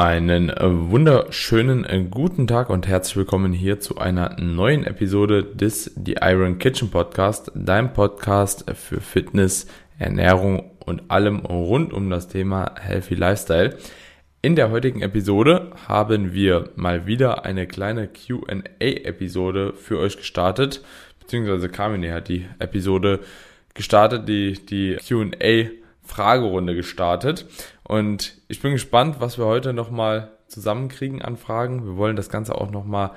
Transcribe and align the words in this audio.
Einen 0.00 0.48
äh, 0.48 0.62
wunderschönen 0.62 1.84
äh, 1.84 2.02
guten 2.10 2.46
Tag 2.46 2.70
und 2.70 2.88
herzlich 2.88 3.18
willkommen 3.18 3.52
hier 3.52 3.80
zu 3.80 3.98
einer 3.98 4.34
neuen 4.40 4.86
Episode 4.86 5.44
des 5.44 5.92
The 5.94 6.16
Iron 6.22 6.58
Kitchen 6.58 6.90
Podcast, 6.90 7.52
dein 7.54 7.92
Podcast 7.92 8.64
für 8.74 9.02
Fitness, 9.02 9.66
Ernährung 9.98 10.70
und 10.86 11.10
allem 11.10 11.40
rund 11.40 11.92
um 11.92 12.08
das 12.08 12.28
Thema 12.28 12.76
Healthy 12.80 13.14
Lifestyle. 13.14 13.76
In 14.40 14.56
der 14.56 14.70
heutigen 14.70 15.02
Episode 15.02 15.70
haben 15.86 16.32
wir 16.32 16.70
mal 16.76 17.06
wieder 17.06 17.44
eine 17.44 17.66
kleine 17.66 18.08
Q&A-Episode 18.08 19.74
für 19.74 19.98
euch 19.98 20.16
gestartet, 20.16 20.82
beziehungsweise 21.18 21.68
Carmine 21.68 22.14
hat 22.14 22.28
die 22.28 22.46
Episode 22.58 23.20
gestartet, 23.74 24.26
die, 24.26 24.54
die 24.64 24.96
Q&A-Fragerunde 25.06 26.74
gestartet 26.74 27.44
und 27.90 28.36
ich 28.46 28.62
bin 28.62 28.70
gespannt, 28.70 29.16
was 29.18 29.36
wir 29.36 29.46
heute 29.46 29.72
nochmal 29.72 30.30
zusammenkriegen 30.46 31.22
an 31.22 31.36
Fragen. 31.36 31.84
Wir 31.84 31.96
wollen 31.96 32.14
das 32.14 32.28
Ganze 32.28 32.54
auch 32.54 32.70
nochmal 32.70 33.10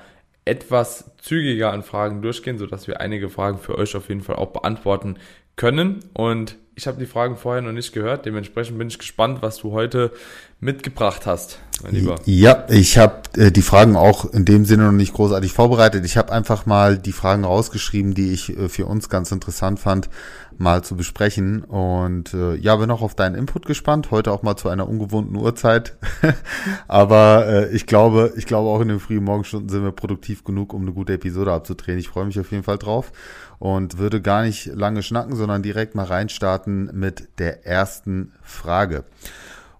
etwas 0.44 1.12
zügiger 1.18 1.72
an 1.72 1.84
Fragen 1.84 2.22
durchgehen, 2.22 2.58
sodass 2.58 2.88
wir 2.88 3.00
einige 3.00 3.28
Fragen 3.28 3.58
für 3.58 3.78
euch 3.78 3.94
auf 3.94 4.08
jeden 4.08 4.22
Fall 4.22 4.34
auch 4.34 4.50
beantworten 4.50 5.18
können. 5.54 6.00
Und 6.12 6.56
ich 6.74 6.88
habe 6.88 6.98
die 6.98 7.06
Fragen 7.06 7.36
vorher 7.36 7.62
noch 7.62 7.70
nicht 7.70 7.92
gehört. 7.92 8.26
Dementsprechend 8.26 8.76
bin 8.76 8.88
ich 8.88 8.98
gespannt, 8.98 9.42
was 9.42 9.58
du 9.58 9.70
heute 9.70 10.10
mitgebracht 10.58 11.24
hast, 11.24 11.60
mein 11.84 11.94
Lieber. 11.94 12.16
Ja, 12.24 12.66
ich 12.68 12.98
habe 12.98 13.22
äh, 13.36 13.52
die 13.52 13.62
Fragen 13.62 13.94
auch 13.94 14.24
in 14.32 14.44
dem 14.44 14.64
Sinne 14.64 14.86
noch 14.86 14.92
nicht 14.92 15.12
großartig 15.12 15.52
vorbereitet. 15.52 16.04
Ich 16.04 16.16
habe 16.16 16.32
einfach 16.32 16.66
mal 16.66 16.98
die 16.98 17.12
Fragen 17.12 17.44
rausgeschrieben, 17.44 18.14
die 18.14 18.32
ich 18.32 18.58
äh, 18.58 18.68
für 18.68 18.86
uns 18.86 19.08
ganz 19.08 19.30
interessant 19.30 19.78
fand, 19.78 20.08
mal 20.58 20.82
zu 20.82 20.96
besprechen. 20.96 21.64
Und 21.64 22.34
äh, 22.34 22.54
ja, 22.56 22.76
bin 22.76 22.90
auch 22.90 23.02
auf 23.02 23.14
deinen 23.14 23.34
Input 23.34 23.66
gespannt. 23.66 24.10
Heute 24.10 24.32
auch 24.32 24.42
mal 24.42 24.56
zu 24.56 24.68
einer 24.68 24.88
ungewohnten 24.88 25.36
Uhrzeit. 25.36 25.96
Aber 26.88 27.46
äh, 27.46 27.74
ich 27.74 27.86
glaube, 27.86 28.32
ich 28.36 28.46
glaube 28.46 28.68
auch 28.68 28.80
in 28.80 28.88
den 28.88 29.00
frühen 29.00 29.24
Morgenstunden 29.24 29.68
sind 29.68 29.82
wir 29.82 29.92
produktiv 29.92 30.44
genug, 30.44 30.72
um 30.72 30.82
eine 30.82 30.92
gute 30.92 31.14
Episode 31.14 31.52
abzudrehen. 31.52 31.98
Ich 31.98 32.08
freue 32.08 32.26
mich 32.26 32.38
auf 32.38 32.50
jeden 32.50 32.64
Fall 32.64 32.78
drauf 32.78 33.12
und 33.58 33.98
würde 33.98 34.20
gar 34.20 34.42
nicht 34.42 34.66
lange 34.66 35.02
schnacken, 35.02 35.36
sondern 35.36 35.62
direkt 35.62 35.94
mal 35.94 36.04
reinstarten 36.04 36.90
mit 36.92 37.28
der 37.38 37.66
ersten 37.66 38.32
Frage. 38.42 39.04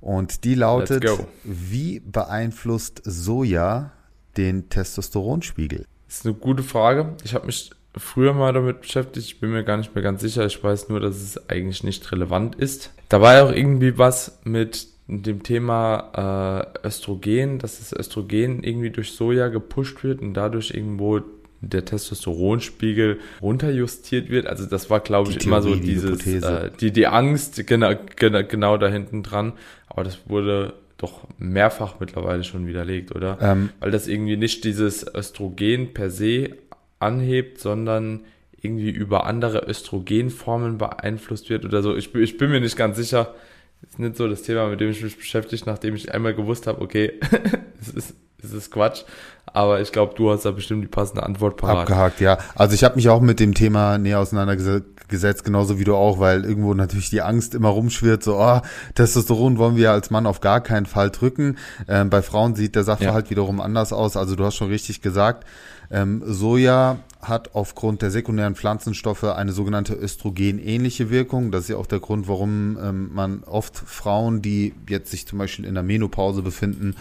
Und 0.01 0.45
die 0.45 0.55
lautet, 0.55 1.05
wie 1.45 2.01
beeinflusst 2.01 3.01
Soja 3.05 3.93
den 4.37 4.69
Testosteronspiegel? 4.69 5.87
Das 6.07 6.19
ist 6.19 6.27
eine 6.27 6.35
gute 6.35 6.63
Frage. 6.63 7.17
Ich 7.25 7.35
habe 7.35 7.47
mich 7.47 7.71
früher 7.97 8.33
mal 8.33 8.53
damit 8.53 8.81
beschäftigt. 8.81 9.27
Ich 9.27 9.41
bin 9.41 9.51
mir 9.51 9.65
gar 9.65 9.77
nicht 9.77 9.95
mehr 9.95 10.03
ganz 10.03 10.21
sicher. 10.21 10.45
Ich 10.47 10.63
weiß 10.63 10.89
nur, 10.89 11.01
dass 11.01 11.17
es 11.17 11.49
eigentlich 11.49 11.85
nicht 11.85 12.11
relevant 12.13 12.55
ist. 12.57 12.93
Da 13.09 13.21
war 13.21 13.35
ja 13.35 13.45
auch 13.45 13.53
irgendwie 13.53 13.99
was 13.99 14.41
mit 14.45 14.89
dem 15.07 15.43
Thema 15.43 16.73
äh, 16.83 16.87
Östrogen, 16.87 17.59
dass 17.59 17.79
das 17.79 17.93
Östrogen 17.93 18.63
irgendwie 18.63 18.91
durch 18.91 19.13
Soja 19.13 19.49
gepusht 19.49 20.03
wird 20.03 20.21
und 20.21 20.35
dadurch 20.35 20.71
irgendwo 20.71 21.21
der 21.61 21.85
Testosteronspiegel 21.85 23.21
runterjustiert 23.41 24.29
wird. 24.29 24.47
Also 24.47 24.67
das 24.67 24.91
war, 24.91 25.01
glaube 25.01 25.31
ich, 25.31 25.39
Theorie, 25.39 25.49
immer 25.49 25.63
so 25.63 25.75
dieses, 25.77 26.19
die, 26.19 26.37
äh, 26.37 26.71
die, 26.81 26.91
die 26.91 27.07
Angst 27.07 27.67
genau, 27.67 27.93
genau, 28.17 28.43
genau 28.45 28.77
da 28.77 28.89
hinten 28.89 29.23
dran. 29.23 29.53
Aber 29.87 30.05
das 30.05 30.29
wurde 30.29 30.75
doch 30.97 31.23
mehrfach 31.39 32.01
mittlerweile 32.01 32.45
schon 32.45 32.67
widerlegt, 32.67 33.15
oder? 33.15 33.39
Ähm, 33.41 33.71
Weil 33.81 33.91
das 33.91 34.09
irgendwie 34.09 34.37
nicht 34.37 34.65
dieses 34.65 35.07
Östrogen 35.15 35.93
per 35.93 36.11
se 36.11 36.51
anhebt, 36.99 37.59
sondern 37.59 38.25
irgendwie 38.61 38.91
über 38.91 39.27
andere 39.27 39.69
Östrogenformen 39.69 40.79
beeinflusst 40.79 41.51
wird 41.51 41.65
oder 41.65 41.83
so. 41.83 41.97
Ich, 41.97 42.15
ich 42.15 42.39
bin 42.39 42.51
mir 42.51 42.61
nicht 42.61 42.77
ganz 42.77 42.97
sicher. 42.97 43.35
Das 43.83 43.91
ist 43.91 43.99
nicht 43.99 44.17
so 44.17 44.27
das 44.27 44.43
Thema, 44.43 44.69
mit 44.69 44.81
dem 44.81 44.91
ich 44.91 45.03
mich 45.03 45.17
beschäftige, 45.17 45.63
nachdem 45.67 45.95
ich 45.95 46.15
einmal 46.15 46.35
gewusst 46.35 46.67
habe, 46.67 46.81
okay, 46.81 47.21
es 47.81 47.89
ist 47.89 48.17
das 48.45 48.53
ist 48.53 48.71
Quatsch. 48.71 49.03
Aber 49.47 49.81
ich 49.81 49.93
glaube, 49.93 50.15
du 50.17 50.31
hast 50.31 50.45
da 50.45 50.51
bestimmt 50.51 50.83
die 50.83 50.89
passende 50.89 51.23
Antwort 51.23 51.57
parat. 51.57 51.83
Abgehakt, 51.83 52.21
ja. 52.21 52.39
Also 52.55 52.75
ich 52.75 52.83
habe 52.83 52.97
mich 52.97 53.09
auch 53.09 53.21
mit 53.21 53.41
dem 53.41 53.55
Thema 53.55 53.99
näher 53.99 54.19
auseinandergesetzt, 54.19 55.45
genauso 55.45 55.79
wie 55.79 55.85
du 55.85 55.95
auch, 55.95 56.19
weil 56.19 56.45
irgendwo 56.45 56.75
natürlich 56.75 57.11
die 57.11 57.23
Angst 57.23 57.55
immer 57.55 57.69
rumschwirrt, 57.69 58.23
so, 58.23 58.39
oh, 58.41 58.61
Testosteron 58.95 59.59
wollen 59.59 59.77
wir 59.77 59.93
als 59.93 60.11
Mann 60.11 60.27
auf 60.27 60.41
gar 60.41 60.61
keinen 60.61 60.87
Fall 60.87 61.11
drücken. 61.11 61.59
Ähm, 61.87 62.11
bei 62.11 62.23
Frauen 62.23 62.57
sieht 62.57 62.75
der 62.75 62.85
Sachverhalt 62.85 63.27
ja. 63.27 63.31
wiederum 63.31 63.61
anders 63.61 63.93
aus. 63.93 64.17
Also 64.17 64.35
du 64.35 64.45
hast 64.45 64.57
schon 64.57 64.71
richtig 64.71 65.03
gesagt, 65.03 65.45
ähm, 65.91 66.23
Soja 66.27 66.99
hat 67.21 67.55
aufgrund 67.55 68.03
der 68.03 68.11
sekundären 68.11 68.55
Pflanzenstoffe 68.55 69.25
eine 69.25 69.53
sogenannte 69.53 69.95
Östrogen-ähnliche 69.95 71.11
Wirkung. 71.11 71.51
Das 71.51 71.63
ist 71.63 71.69
ja 71.69 71.77
auch 71.77 71.87
der 71.87 72.01
Grund, 72.01 72.29
warum 72.29 72.79
ähm, 72.83 73.11
man 73.15 73.45
oft 73.45 73.77
Frauen, 73.77 74.43
die 74.43 74.75
jetzt 74.89 75.11
sich 75.11 75.27
zum 75.27 75.39
Beispiel 75.39 75.65
in 75.65 75.75
der 75.75 75.83
Menopause 75.83 76.43
befinden, 76.43 76.97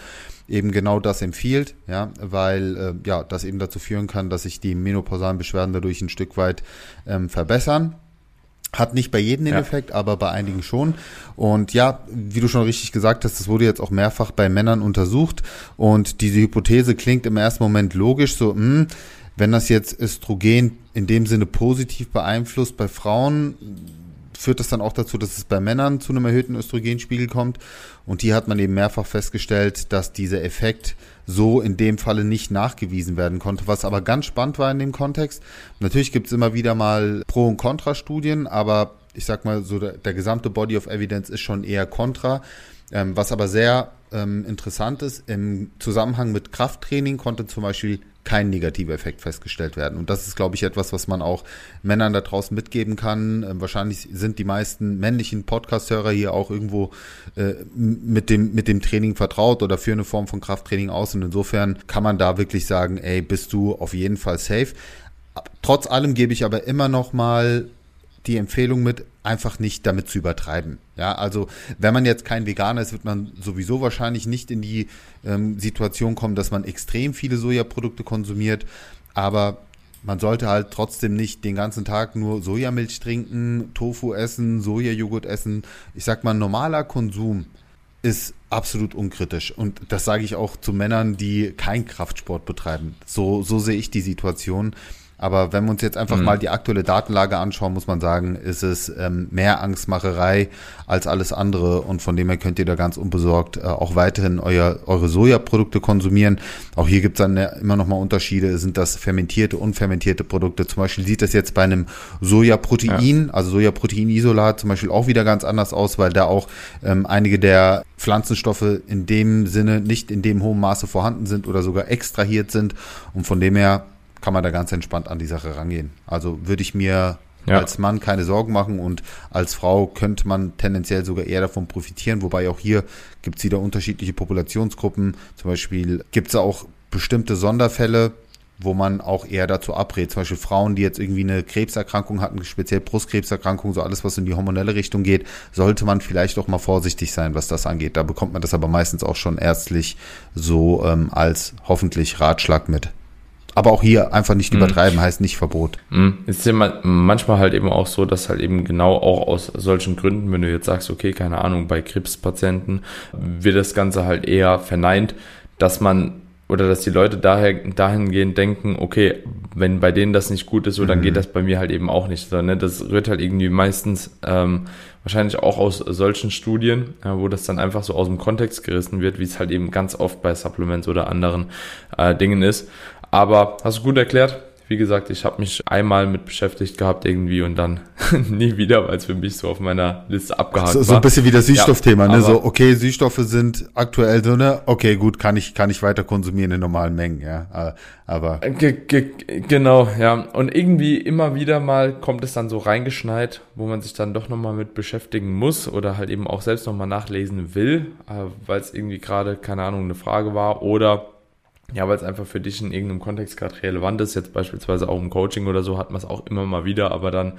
eben 0.48 0.72
genau 0.72 1.00
das 1.00 1.22
empfiehlt, 1.22 1.74
ja, 1.86 2.10
weil 2.20 2.76
äh, 2.76 3.08
ja 3.08 3.22
das 3.24 3.44
eben 3.44 3.58
dazu 3.58 3.78
führen 3.78 4.06
kann, 4.06 4.30
dass 4.30 4.42
sich 4.42 4.60
die 4.60 4.74
menopausalen 4.74 5.38
Beschwerden 5.38 5.72
dadurch 5.72 6.02
ein 6.02 6.08
Stück 6.08 6.36
weit 6.36 6.62
ähm, 7.06 7.28
verbessern. 7.28 7.96
Hat 8.72 8.92
nicht 8.92 9.12
bei 9.12 9.20
jedem 9.20 9.44
den 9.44 9.54
ja. 9.54 9.60
Effekt, 9.60 9.92
aber 9.92 10.16
bei 10.16 10.30
einigen 10.30 10.62
schon. 10.62 10.94
Und 11.36 11.72
ja, 11.74 12.00
wie 12.08 12.40
du 12.40 12.48
schon 12.48 12.64
richtig 12.64 12.90
gesagt 12.90 13.24
hast, 13.24 13.38
das 13.38 13.46
wurde 13.46 13.64
jetzt 13.64 13.80
auch 13.80 13.90
mehrfach 13.90 14.32
bei 14.32 14.48
Männern 14.48 14.82
untersucht. 14.82 15.42
Und 15.76 16.20
diese 16.20 16.40
Hypothese 16.40 16.96
klingt 16.96 17.24
im 17.24 17.36
ersten 17.36 17.62
Moment 17.62 17.94
logisch, 17.94 18.36
so, 18.36 18.52
mh, 18.52 18.56
hm, 18.56 18.86
wenn 19.36 19.52
das 19.52 19.68
jetzt 19.68 19.98
Östrogen 20.00 20.78
in 20.92 21.06
dem 21.06 21.26
Sinne 21.26 21.46
positiv 21.46 22.10
beeinflusst 22.10 22.76
bei 22.76 22.88
Frauen, 22.88 23.54
führt 24.36 24.60
das 24.60 24.68
dann 24.68 24.80
auch 24.80 24.92
dazu, 24.92 25.18
dass 25.18 25.38
es 25.38 25.44
bei 25.44 25.60
Männern 25.60 26.00
zu 26.00 26.12
einem 26.12 26.24
erhöhten 26.24 26.56
Östrogenspiegel 26.56 27.26
kommt. 27.26 27.58
Und 28.06 28.22
hier 28.22 28.34
hat 28.34 28.48
man 28.48 28.58
eben 28.58 28.74
mehrfach 28.74 29.06
festgestellt, 29.06 29.92
dass 29.92 30.12
dieser 30.12 30.42
Effekt 30.42 30.96
so 31.26 31.60
in 31.60 31.76
dem 31.76 31.98
Falle 31.98 32.24
nicht 32.24 32.50
nachgewiesen 32.50 33.16
werden 33.16 33.38
konnte, 33.38 33.66
was 33.66 33.84
aber 33.84 34.02
ganz 34.02 34.26
spannend 34.26 34.58
war 34.58 34.70
in 34.70 34.78
dem 34.78 34.92
Kontext. 34.92 35.42
Natürlich 35.80 36.12
gibt 36.12 36.26
es 36.26 36.32
immer 36.32 36.54
wieder 36.54 36.74
mal 36.74 37.22
Pro- 37.26 37.48
und 37.48 37.56
Kontra-Studien, 37.56 38.46
aber 38.46 38.96
ich 39.14 39.24
sag 39.24 39.44
mal, 39.44 39.62
so 39.62 39.78
der, 39.78 39.92
der, 39.92 40.12
gesamte 40.12 40.50
Body 40.50 40.76
of 40.76 40.86
Evidence 40.86 41.30
ist 41.30 41.40
schon 41.40 41.64
eher 41.64 41.86
kontra. 41.86 42.42
Ähm, 42.92 43.16
was 43.16 43.32
aber 43.32 43.48
sehr 43.48 43.92
ähm, 44.12 44.44
interessant 44.46 45.02
ist, 45.02 45.28
im 45.28 45.70
Zusammenhang 45.78 46.32
mit 46.32 46.52
Krafttraining 46.52 47.16
konnte 47.16 47.46
zum 47.46 47.62
Beispiel 47.62 48.00
kein 48.24 48.50
negativer 48.50 48.94
Effekt 48.94 49.20
festgestellt 49.20 49.76
werden. 49.76 49.98
Und 49.98 50.10
das 50.10 50.26
ist, 50.26 50.34
glaube 50.34 50.56
ich, 50.56 50.62
etwas, 50.62 50.92
was 50.92 51.06
man 51.06 51.22
auch 51.22 51.44
Männern 51.82 52.12
da 52.12 52.20
draußen 52.20 52.54
mitgeben 52.54 52.96
kann. 52.96 53.42
Ähm, 53.42 53.60
wahrscheinlich 53.60 54.08
sind 54.12 54.38
die 54.38 54.44
meisten 54.44 54.98
männlichen 54.98 55.44
Podcast-Hörer 55.44 56.10
hier 56.10 56.32
auch 56.32 56.50
irgendwo 56.50 56.90
äh, 57.36 57.54
mit, 57.74 58.30
dem, 58.30 58.54
mit 58.54 58.68
dem 58.68 58.80
Training 58.80 59.14
vertraut 59.14 59.62
oder 59.62 59.78
für 59.78 59.92
eine 59.92 60.04
Form 60.04 60.26
von 60.26 60.40
Krafttraining 60.40 60.90
aus. 60.90 61.14
Und 61.14 61.22
insofern 61.22 61.78
kann 61.86 62.02
man 62.02 62.18
da 62.18 62.38
wirklich 62.38 62.66
sagen, 62.66 62.98
ey, 62.98 63.22
bist 63.22 63.52
du 63.52 63.74
auf 63.74 63.94
jeden 63.94 64.16
Fall 64.16 64.38
safe. 64.38 64.68
Trotz 65.62 65.86
allem 65.86 66.14
gebe 66.14 66.32
ich 66.32 66.44
aber 66.44 66.66
immer 66.66 66.88
noch 66.88 67.12
mal 67.12 67.66
die 68.26 68.36
Empfehlung 68.36 68.82
mit, 68.82 69.04
einfach 69.22 69.58
nicht 69.58 69.86
damit 69.86 70.08
zu 70.08 70.18
übertreiben. 70.18 70.78
Ja, 70.96 71.14
also 71.14 71.48
wenn 71.78 71.94
man 71.94 72.04
jetzt 72.04 72.24
kein 72.24 72.46
Veganer 72.46 72.82
ist, 72.82 72.92
wird 72.92 73.04
man 73.04 73.32
sowieso 73.40 73.80
wahrscheinlich 73.80 74.26
nicht 74.26 74.50
in 74.50 74.62
die 74.62 74.88
ähm, 75.24 75.58
Situation 75.58 76.14
kommen, 76.14 76.34
dass 76.34 76.50
man 76.50 76.64
extrem 76.64 77.14
viele 77.14 77.36
Sojaprodukte 77.36 78.04
konsumiert. 78.04 78.66
Aber 79.14 79.58
man 80.02 80.18
sollte 80.18 80.48
halt 80.48 80.70
trotzdem 80.70 81.14
nicht 81.14 81.44
den 81.44 81.54
ganzen 81.54 81.84
Tag 81.84 82.16
nur 82.16 82.42
Sojamilch 82.42 83.00
trinken, 83.00 83.70
Tofu 83.74 84.12
essen, 84.12 84.60
Sojajoghurt 84.60 85.24
essen. 85.26 85.62
Ich 85.94 86.04
sag 86.04 86.24
mal, 86.24 86.34
normaler 86.34 86.84
Konsum 86.84 87.46
ist 88.02 88.34
absolut 88.50 88.94
unkritisch. 88.94 89.50
Und 89.56 89.80
das 89.88 90.04
sage 90.04 90.24
ich 90.24 90.34
auch 90.34 90.58
zu 90.58 90.74
Männern, 90.74 91.16
die 91.16 91.52
keinen 91.52 91.86
Kraftsport 91.86 92.44
betreiben. 92.44 92.96
So, 93.06 93.42
so 93.42 93.58
sehe 93.58 93.76
ich 93.76 93.90
die 93.90 94.02
Situation. 94.02 94.76
Aber 95.16 95.52
wenn 95.52 95.64
wir 95.64 95.70
uns 95.70 95.82
jetzt 95.82 95.96
einfach 95.96 96.16
mhm. 96.16 96.24
mal 96.24 96.38
die 96.38 96.48
aktuelle 96.48 96.82
Datenlage 96.82 97.38
anschauen, 97.38 97.72
muss 97.72 97.86
man 97.86 98.00
sagen, 98.00 98.36
ist 98.36 98.62
es 98.62 98.88
ähm, 98.88 99.28
mehr 99.30 99.62
Angstmacherei 99.62 100.48
als 100.86 101.06
alles 101.06 101.32
andere. 101.32 101.82
Und 101.82 102.02
von 102.02 102.16
dem 102.16 102.28
her 102.28 102.36
könnt 102.36 102.58
ihr 102.58 102.64
da 102.64 102.74
ganz 102.74 102.96
unbesorgt 102.96 103.56
äh, 103.56 103.62
auch 103.62 103.94
weiterhin 103.94 104.40
euer, 104.40 104.80
eure 104.86 105.08
Sojaprodukte 105.08 105.80
konsumieren. 105.80 106.40
Auch 106.74 106.88
hier 106.88 107.00
gibt 107.00 107.18
es 107.18 107.24
dann 107.24 107.36
immer 107.36 107.76
noch 107.76 107.86
mal 107.86 107.96
Unterschiede. 107.96 108.58
Sind 108.58 108.76
das 108.76 108.96
fermentierte, 108.96 109.56
unfermentierte 109.56 110.24
Produkte? 110.24 110.66
Zum 110.66 110.82
Beispiel 110.82 111.06
sieht 111.06 111.22
das 111.22 111.32
jetzt 111.32 111.54
bei 111.54 111.62
einem 111.62 111.86
Sojaprotein, 112.20 113.26
ja. 113.28 113.34
also 113.34 113.50
Sojaproteinisolat 113.50 114.60
zum 114.60 114.68
Beispiel 114.68 114.90
auch 114.90 115.06
wieder 115.06 115.24
ganz 115.24 115.44
anders 115.44 115.72
aus, 115.72 115.98
weil 115.98 116.12
da 116.12 116.24
auch 116.24 116.48
ähm, 116.82 117.06
einige 117.06 117.38
der 117.38 117.84
Pflanzenstoffe 117.96 118.80
in 118.86 119.06
dem 119.06 119.46
Sinne 119.46 119.80
nicht 119.80 120.10
in 120.10 120.22
dem 120.22 120.42
hohen 120.42 120.58
Maße 120.58 120.86
vorhanden 120.86 121.26
sind 121.26 121.46
oder 121.46 121.62
sogar 121.62 121.88
extrahiert 121.88 122.50
sind. 122.50 122.74
Und 123.14 123.26
von 123.26 123.40
dem 123.40 123.54
her 123.56 123.86
kann 124.24 124.32
man 124.32 124.42
da 124.42 124.48
ganz 124.48 124.72
entspannt 124.72 125.08
an 125.08 125.18
die 125.18 125.26
Sache 125.26 125.54
rangehen. 125.54 125.90
Also 126.06 126.38
würde 126.46 126.62
ich 126.62 126.74
mir 126.74 127.18
ja. 127.44 127.58
als 127.58 127.76
Mann 127.76 128.00
keine 128.00 128.24
Sorgen 128.24 128.54
machen 128.54 128.78
und 128.78 129.02
als 129.28 129.52
Frau 129.52 129.86
könnte 129.86 130.26
man 130.26 130.56
tendenziell 130.56 131.04
sogar 131.04 131.26
eher 131.26 131.42
davon 131.42 131.66
profitieren, 131.66 132.22
wobei 132.22 132.48
auch 132.48 132.58
hier 132.58 132.84
gibt 133.20 133.36
es 133.36 133.44
wieder 133.44 133.58
unterschiedliche 133.58 134.14
Populationsgruppen. 134.14 135.18
Zum 135.36 135.50
Beispiel 135.50 136.06
gibt 136.10 136.28
es 136.28 136.36
auch 136.36 136.64
bestimmte 136.90 137.36
Sonderfälle, 137.36 138.12
wo 138.58 138.72
man 138.72 139.02
auch 139.02 139.26
eher 139.26 139.46
dazu 139.46 139.74
abrät. 139.74 140.10
Zum 140.10 140.22
Beispiel 140.22 140.38
Frauen, 140.38 140.74
die 140.74 140.80
jetzt 140.80 140.98
irgendwie 140.98 141.24
eine 141.24 141.42
Krebserkrankung 141.42 142.22
hatten, 142.22 142.42
speziell 142.44 142.80
Brustkrebserkrankung, 142.80 143.74
so 143.74 143.82
alles, 143.82 144.04
was 144.04 144.16
in 144.16 144.24
die 144.24 144.32
hormonelle 144.32 144.74
Richtung 144.74 145.02
geht, 145.02 145.26
sollte 145.52 145.84
man 145.84 146.00
vielleicht 146.00 146.38
auch 146.38 146.48
mal 146.48 146.56
vorsichtig 146.56 147.12
sein, 147.12 147.34
was 147.34 147.46
das 147.46 147.66
angeht. 147.66 147.98
Da 147.98 148.04
bekommt 148.04 148.32
man 148.32 148.40
das 148.40 148.54
aber 148.54 148.68
meistens 148.68 149.04
auch 149.04 149.16
schon 149.16 149.36
ärztlich 149.36 149.98
so 150.34 150.82
ähm, 150.86 151.10
als 151.12 151.52
hoffentlich 151.68 152.20
Ratschlag 152.20 152.70
mit. 152.70 152.88
Aber 153.54 153.72
auch 153.72 153.82
hier 153.82 154.12
einfach 154.12 154.34
nicht 154.34 154.52
mhm. 154.52 154.60
übertreiben, 154.60 155.00
heißt 155.00 155.20
nicht 155.20 155.36
Verbot. 155.36 155.78
Mhm. 155.90 156.18
Es 156.26 156.38
ist 156.38 156.46
ja 156.46 156.52
manchmal 156.82 157.38
halt 157.38 157.54
eben 157.54 157.70
auch 157.70 157.86
so, 157.86 158.04
dass 158.04 158.28
halt 158.28 158.40
eben 158.40 158.64
genau 158.64 158.96
auch 158.96 159.28
aus 159.28 159.46
solchen 159.54 159.96
Gründen, 159.96 160.30
wenn 160.32 160.42
du 160.42 160.50
jetzt 160.50 160.66
sagst, 160.66 160.90
okay, 160.90 161.12
keine 161.12 161.42
Ahnung, 161.42 161.68
bei 161.68 161.82
Krebspatienten 161.82 162.80
wird 163.12 163.56
das 163.56 163.74
Ganze 163.74 164.04
halt 164.04 164.26
eher 164.26 164.58
verneint, 164.58 165.14
dass 165.58 165.80
man 165.80 166.22
oder 166.48 166.68
dass 166.68 166.82
die 166.82 166.90
Leute 166.90 167.16
daher, 167.16 167.54
dahingehend 167.54 168.36
denken, 168.36 168.76
okay, 168.78 169.22
wenn 169.54 169.80
bei 169.80 169.92
denen 169.92 170.12
das 170.12 170.28
nicht 170.28 170.46
gut 170.46 170.66
ist, 170.66 170.76
so, 170.76 170.84
dann 170.84 170.98
mhm. 170.98 171.02
geht 171.02 171.16
das 171.16 171.26
bei 171.26 171.42
mir 171.42 171.58
halt 171.58 171.70
eben 171.70 171.88
auch 171.88 172.06
nicht. 172.06 172.28
So, 172.28 172.42
ne? 172.42 172.56
Das 172.56 172.90
rührt 172.90 173.08
halt 173.08 173.20
irgendwie 173.20 173.48
meistens 173.48 174.18
ähm, 174.26 174.66
wahrscheinlich 175.04 175.38
auch 175.38 175.58
aus 175.58 175.78
solchen 175.78 176.30
Studien, 176.30 176.94
ja, 177.04 177.18
wo 177.18 177.28
das 177.28 177.44
dann 177.44 177.58
einfach 177.58 177.82
so 177.82 177.94
aus 177.94 178.08
dem 178.08 178.18
Kontext 178.18 178.62
gerissen 178.62 179.00
wird, 179.00 179.18
wie 179.18 179.24
es 179.24 179.38
halt 179.38 179.50
eben 179.50 179.70
ganz 179.70 179.94
oft 179.94 180.20
bei 180.22 180.34
Supplements 180.34 180.86
oder 180.86 181.08
anderen 181.08 181.46
äh, 181.96 182.14
Dingen 182.14 182.42
ist. 182.42 182.68
Aber 183.14 183.58
hast 183.62 183.78
du 183.78 183.82
gut 183.84 183.96
erklärt. 183.96 184.40
Wie 184.66 184.76
gesagt, 184.76 185.08
ich 185.08 185.24
habe 185.24 185.40
mich 185.40 185.62
einmal 185.66 186.06
mit 186.08 186.24
beschäftigt 186.24 186.78
gehabt 186.78 187.04
irgendwie 187.04 187.42
und 187.42 187.54
dann 187.54 187.80
nie 188.28 188.56
wieder, 188.56 188.88
weil 188.88 188.96
es 188.96 189.04
für 189.04 189.14
mich 189.14 189.36
so 189.36 189.50
auf 189.50 189.60
meiner 189.60 190.04
Liste 190.08 190.36
abgehakt 190.36 190.72
so, 190.72 190.78
war. 190.80 190.84
So 190.84 190.94
ein 190.96 191.00
bisschen 191.00 191.24
wie 191.24 191.30
das 191.30 191.46
Süßstoffthema, 191.46 192.06
ja, 192.06 192.16
ne? 192.16 192.22
So, 192.22 192.42
okay, 192.42 192.74
Süßstoffe 192.74 193.18
sind 193.18 193.68
aktuell 193.74 194.24
so, 194.24 194.34
ne? 194.34 194.62
Okay, 194.66 194.96
gut, 194.96 195.20
kann 195.20 195.36
ich, 195.36 195.54
kann 195.54 195.70
ich 195.70 195.80
weiter 195.82 196.02
konsumieren 196.02 196.50
in 196.50 196.60
normalen 196.60 196.96
Mengen, 196.96 197.20
ja. 197.20 197.76
Aber. 198.06 198.40
genau, 199.46 199.86
ja. 199.96 200.14
Und 200.32 200.52
irgendwie 200.52 200.96
immer 200.96 201.36
wieder 201.36 201.60
mal 201.60 201.92
kommt 201.92 202.24
es 202.24 202.32
dann 202.32 202.48
so 202.48 202.58
reingeschneit, 202.58 203.42
wo 203.54 203.66
man 203.66 203.80
sich 203.80 203.92
dann 203.92 204.12
doch 204.12 204.28
nochmal 204.28 204.54
mit 204.54 204.74
beschäftigen 204.74 205.34
muss 205.34 205.68
oder 205.68 205.98
halt 205.98 206.10
eben 206.10 206.26
auch 206.26 206.40
selbst 206.40 206.66
nochmal 206.66 206.88
nachlesen 206.88 207.54
will, 207.54 207.92
äh, 208.08 208.24
weil 208.46 208.60
es 208.60 208.74
irgendwie 208.74 208.98
gerade, 208.98 209.36
keine 209.36 209.62
Ahnung, 209.62 209.84
eine 209.84 209.94
Frage 209.94 210.34
war 210.34 210.62
oder 210.62 211.13
ja, 211.72 211.88
weil 211.88 211.96
es 211.96 212.02
einfach 212.02 212.26
für 212.26 212.40
dich 212.40 212.60
in 212.60 212.72
irgendeinem 212.72 213.00
Kontext 213.00 213.36
gerade 213.36 213.62
relevant 213.62 214.00
ist, 214.00 214.14
jetzt 214.14 214.32
beispielsweise 214.32 214.88
auch 214.88 214.98
im 214.98 215.10
Coaching 215.10 215.46
oder 215.46 215.62
so, 215.62 215.78
hat 215.78 215.90
man 215.90 215.98
es 215.98 216.04
auch 216.04 216.26
immer 216.26 216.44
mal 216.44 216.64
wieder, 216.64 216.90
aber 216.90 217.10
dann 217.10 217.38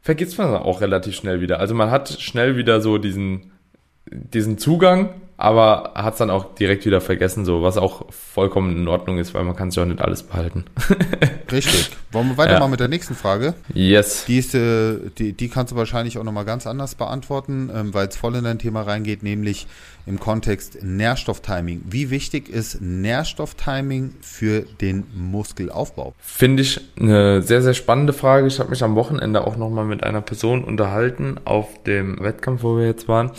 vergisst 0.00 0.38
man 0.38 0.52
es 0.52 0.60
auch 0.60 0.80
relativ 0.80 1.14
schnell 1.14 1.40
wieder. 1.40 1.60
Also 1.60 1.74
man 1.74 1.90
hat 1.90 2.08
schnell 2.20 2.56
wieder 2.56 2.80
so 2.80 2.98
diesen, 2.98 3.52
diesen 4.06 4.58
Zugang 4.58 5.10
aber 5.36 5.92
hat 5.96 6.12
es 6.12 6.18
dann 6.18 6.30
auch 6.30 6.54
direkt 6.54 6.86
wieder 6.86 7.00
vergessen, 7.00 7.44
so 7.44 7.62
was 7.62 7.76
auch 7.76 8.10
vollkommen 8.10 8.76
in 8.76 8.88
Ordnung 8.88 9.18
ist, 9.18 9.34
weil 9.34 9.42
man 9.42 9.56
kann 9.56 9.70
sich 9.70 9.82
auch 9.82 9.86
nicht 9.86 10.00
alles 10.00 10.22
behalten. 10.22 10.64
Richtig. 11.50 11.90
Wollen 12.12 12.28
wir 12.28 12.36
weitermachen 12.36 12.62
ja. 12.62 12.68
mit 12.68 12.80
der 12.80 12.88
nächsten 12.88 13.16
Frage? 13.16 13.54
Yes. 13.72 14.26
Die, 14.26 14.38
ist, 14.38 14.54
äh, 14.54 14.98
die, 15.18 15.32
die 15.32 15.48
kannst 15.48 15.72
du 15.72 15.76
wahrscheinlich 15.76 16.18
auch 16.18 16.24
nochmal 16.24 16.44
ganz 16.44 16.68
anders 16.68 16.94
beantworten, 16.94 17.68
ähm, 17.74 17.92
weil 17.92 18.06
es 18.06 18.16
voll 18.16 18.36
in 18.36 18.44
dein 18.44 18.60
Thema 18.60 18.82
reingeht, 18.82 19.24
nämlich 19.24 19.66
im 20.06 20.20
Kontext 20.20 20.82
Nährstofftiming. 20.82 21.82
Wie 21.88 22.10
wichtig 22.10 22.48
ist 22.48 22.80
Nährstofftiming 22.80 24.14
für 24.20 24.62
den 24.80 25.04
Muskelaufbau? 25.14 26.14
Finde 26.18 26.62
ich 26.62 26.80
eine 27.00 27.42
sehr, 27.42 27.60
sehr 27.60 27.74
spannende 27.74 28.12
Frage. 28.12 28.46
Ich 28.46 28.60
habe 28.60 28.70
mich 28.70 28.84
am 28.84 28.94
Wochenende 28.94 29.44
auch 29.44 29.56
nochmal 29.56 29.84
mit 29.84 30.04
einer 30.04 30.20
Person 30.20 30.62
unterhalten 30.62 31.40
auf 31.44 31.82
dem 31.82 32.20
Wettkampf, 32.20 32.62
wo 32.62 32.76
wir 32.76 32.86
jetzt 32.86 33.08
waren. 33.08 33.32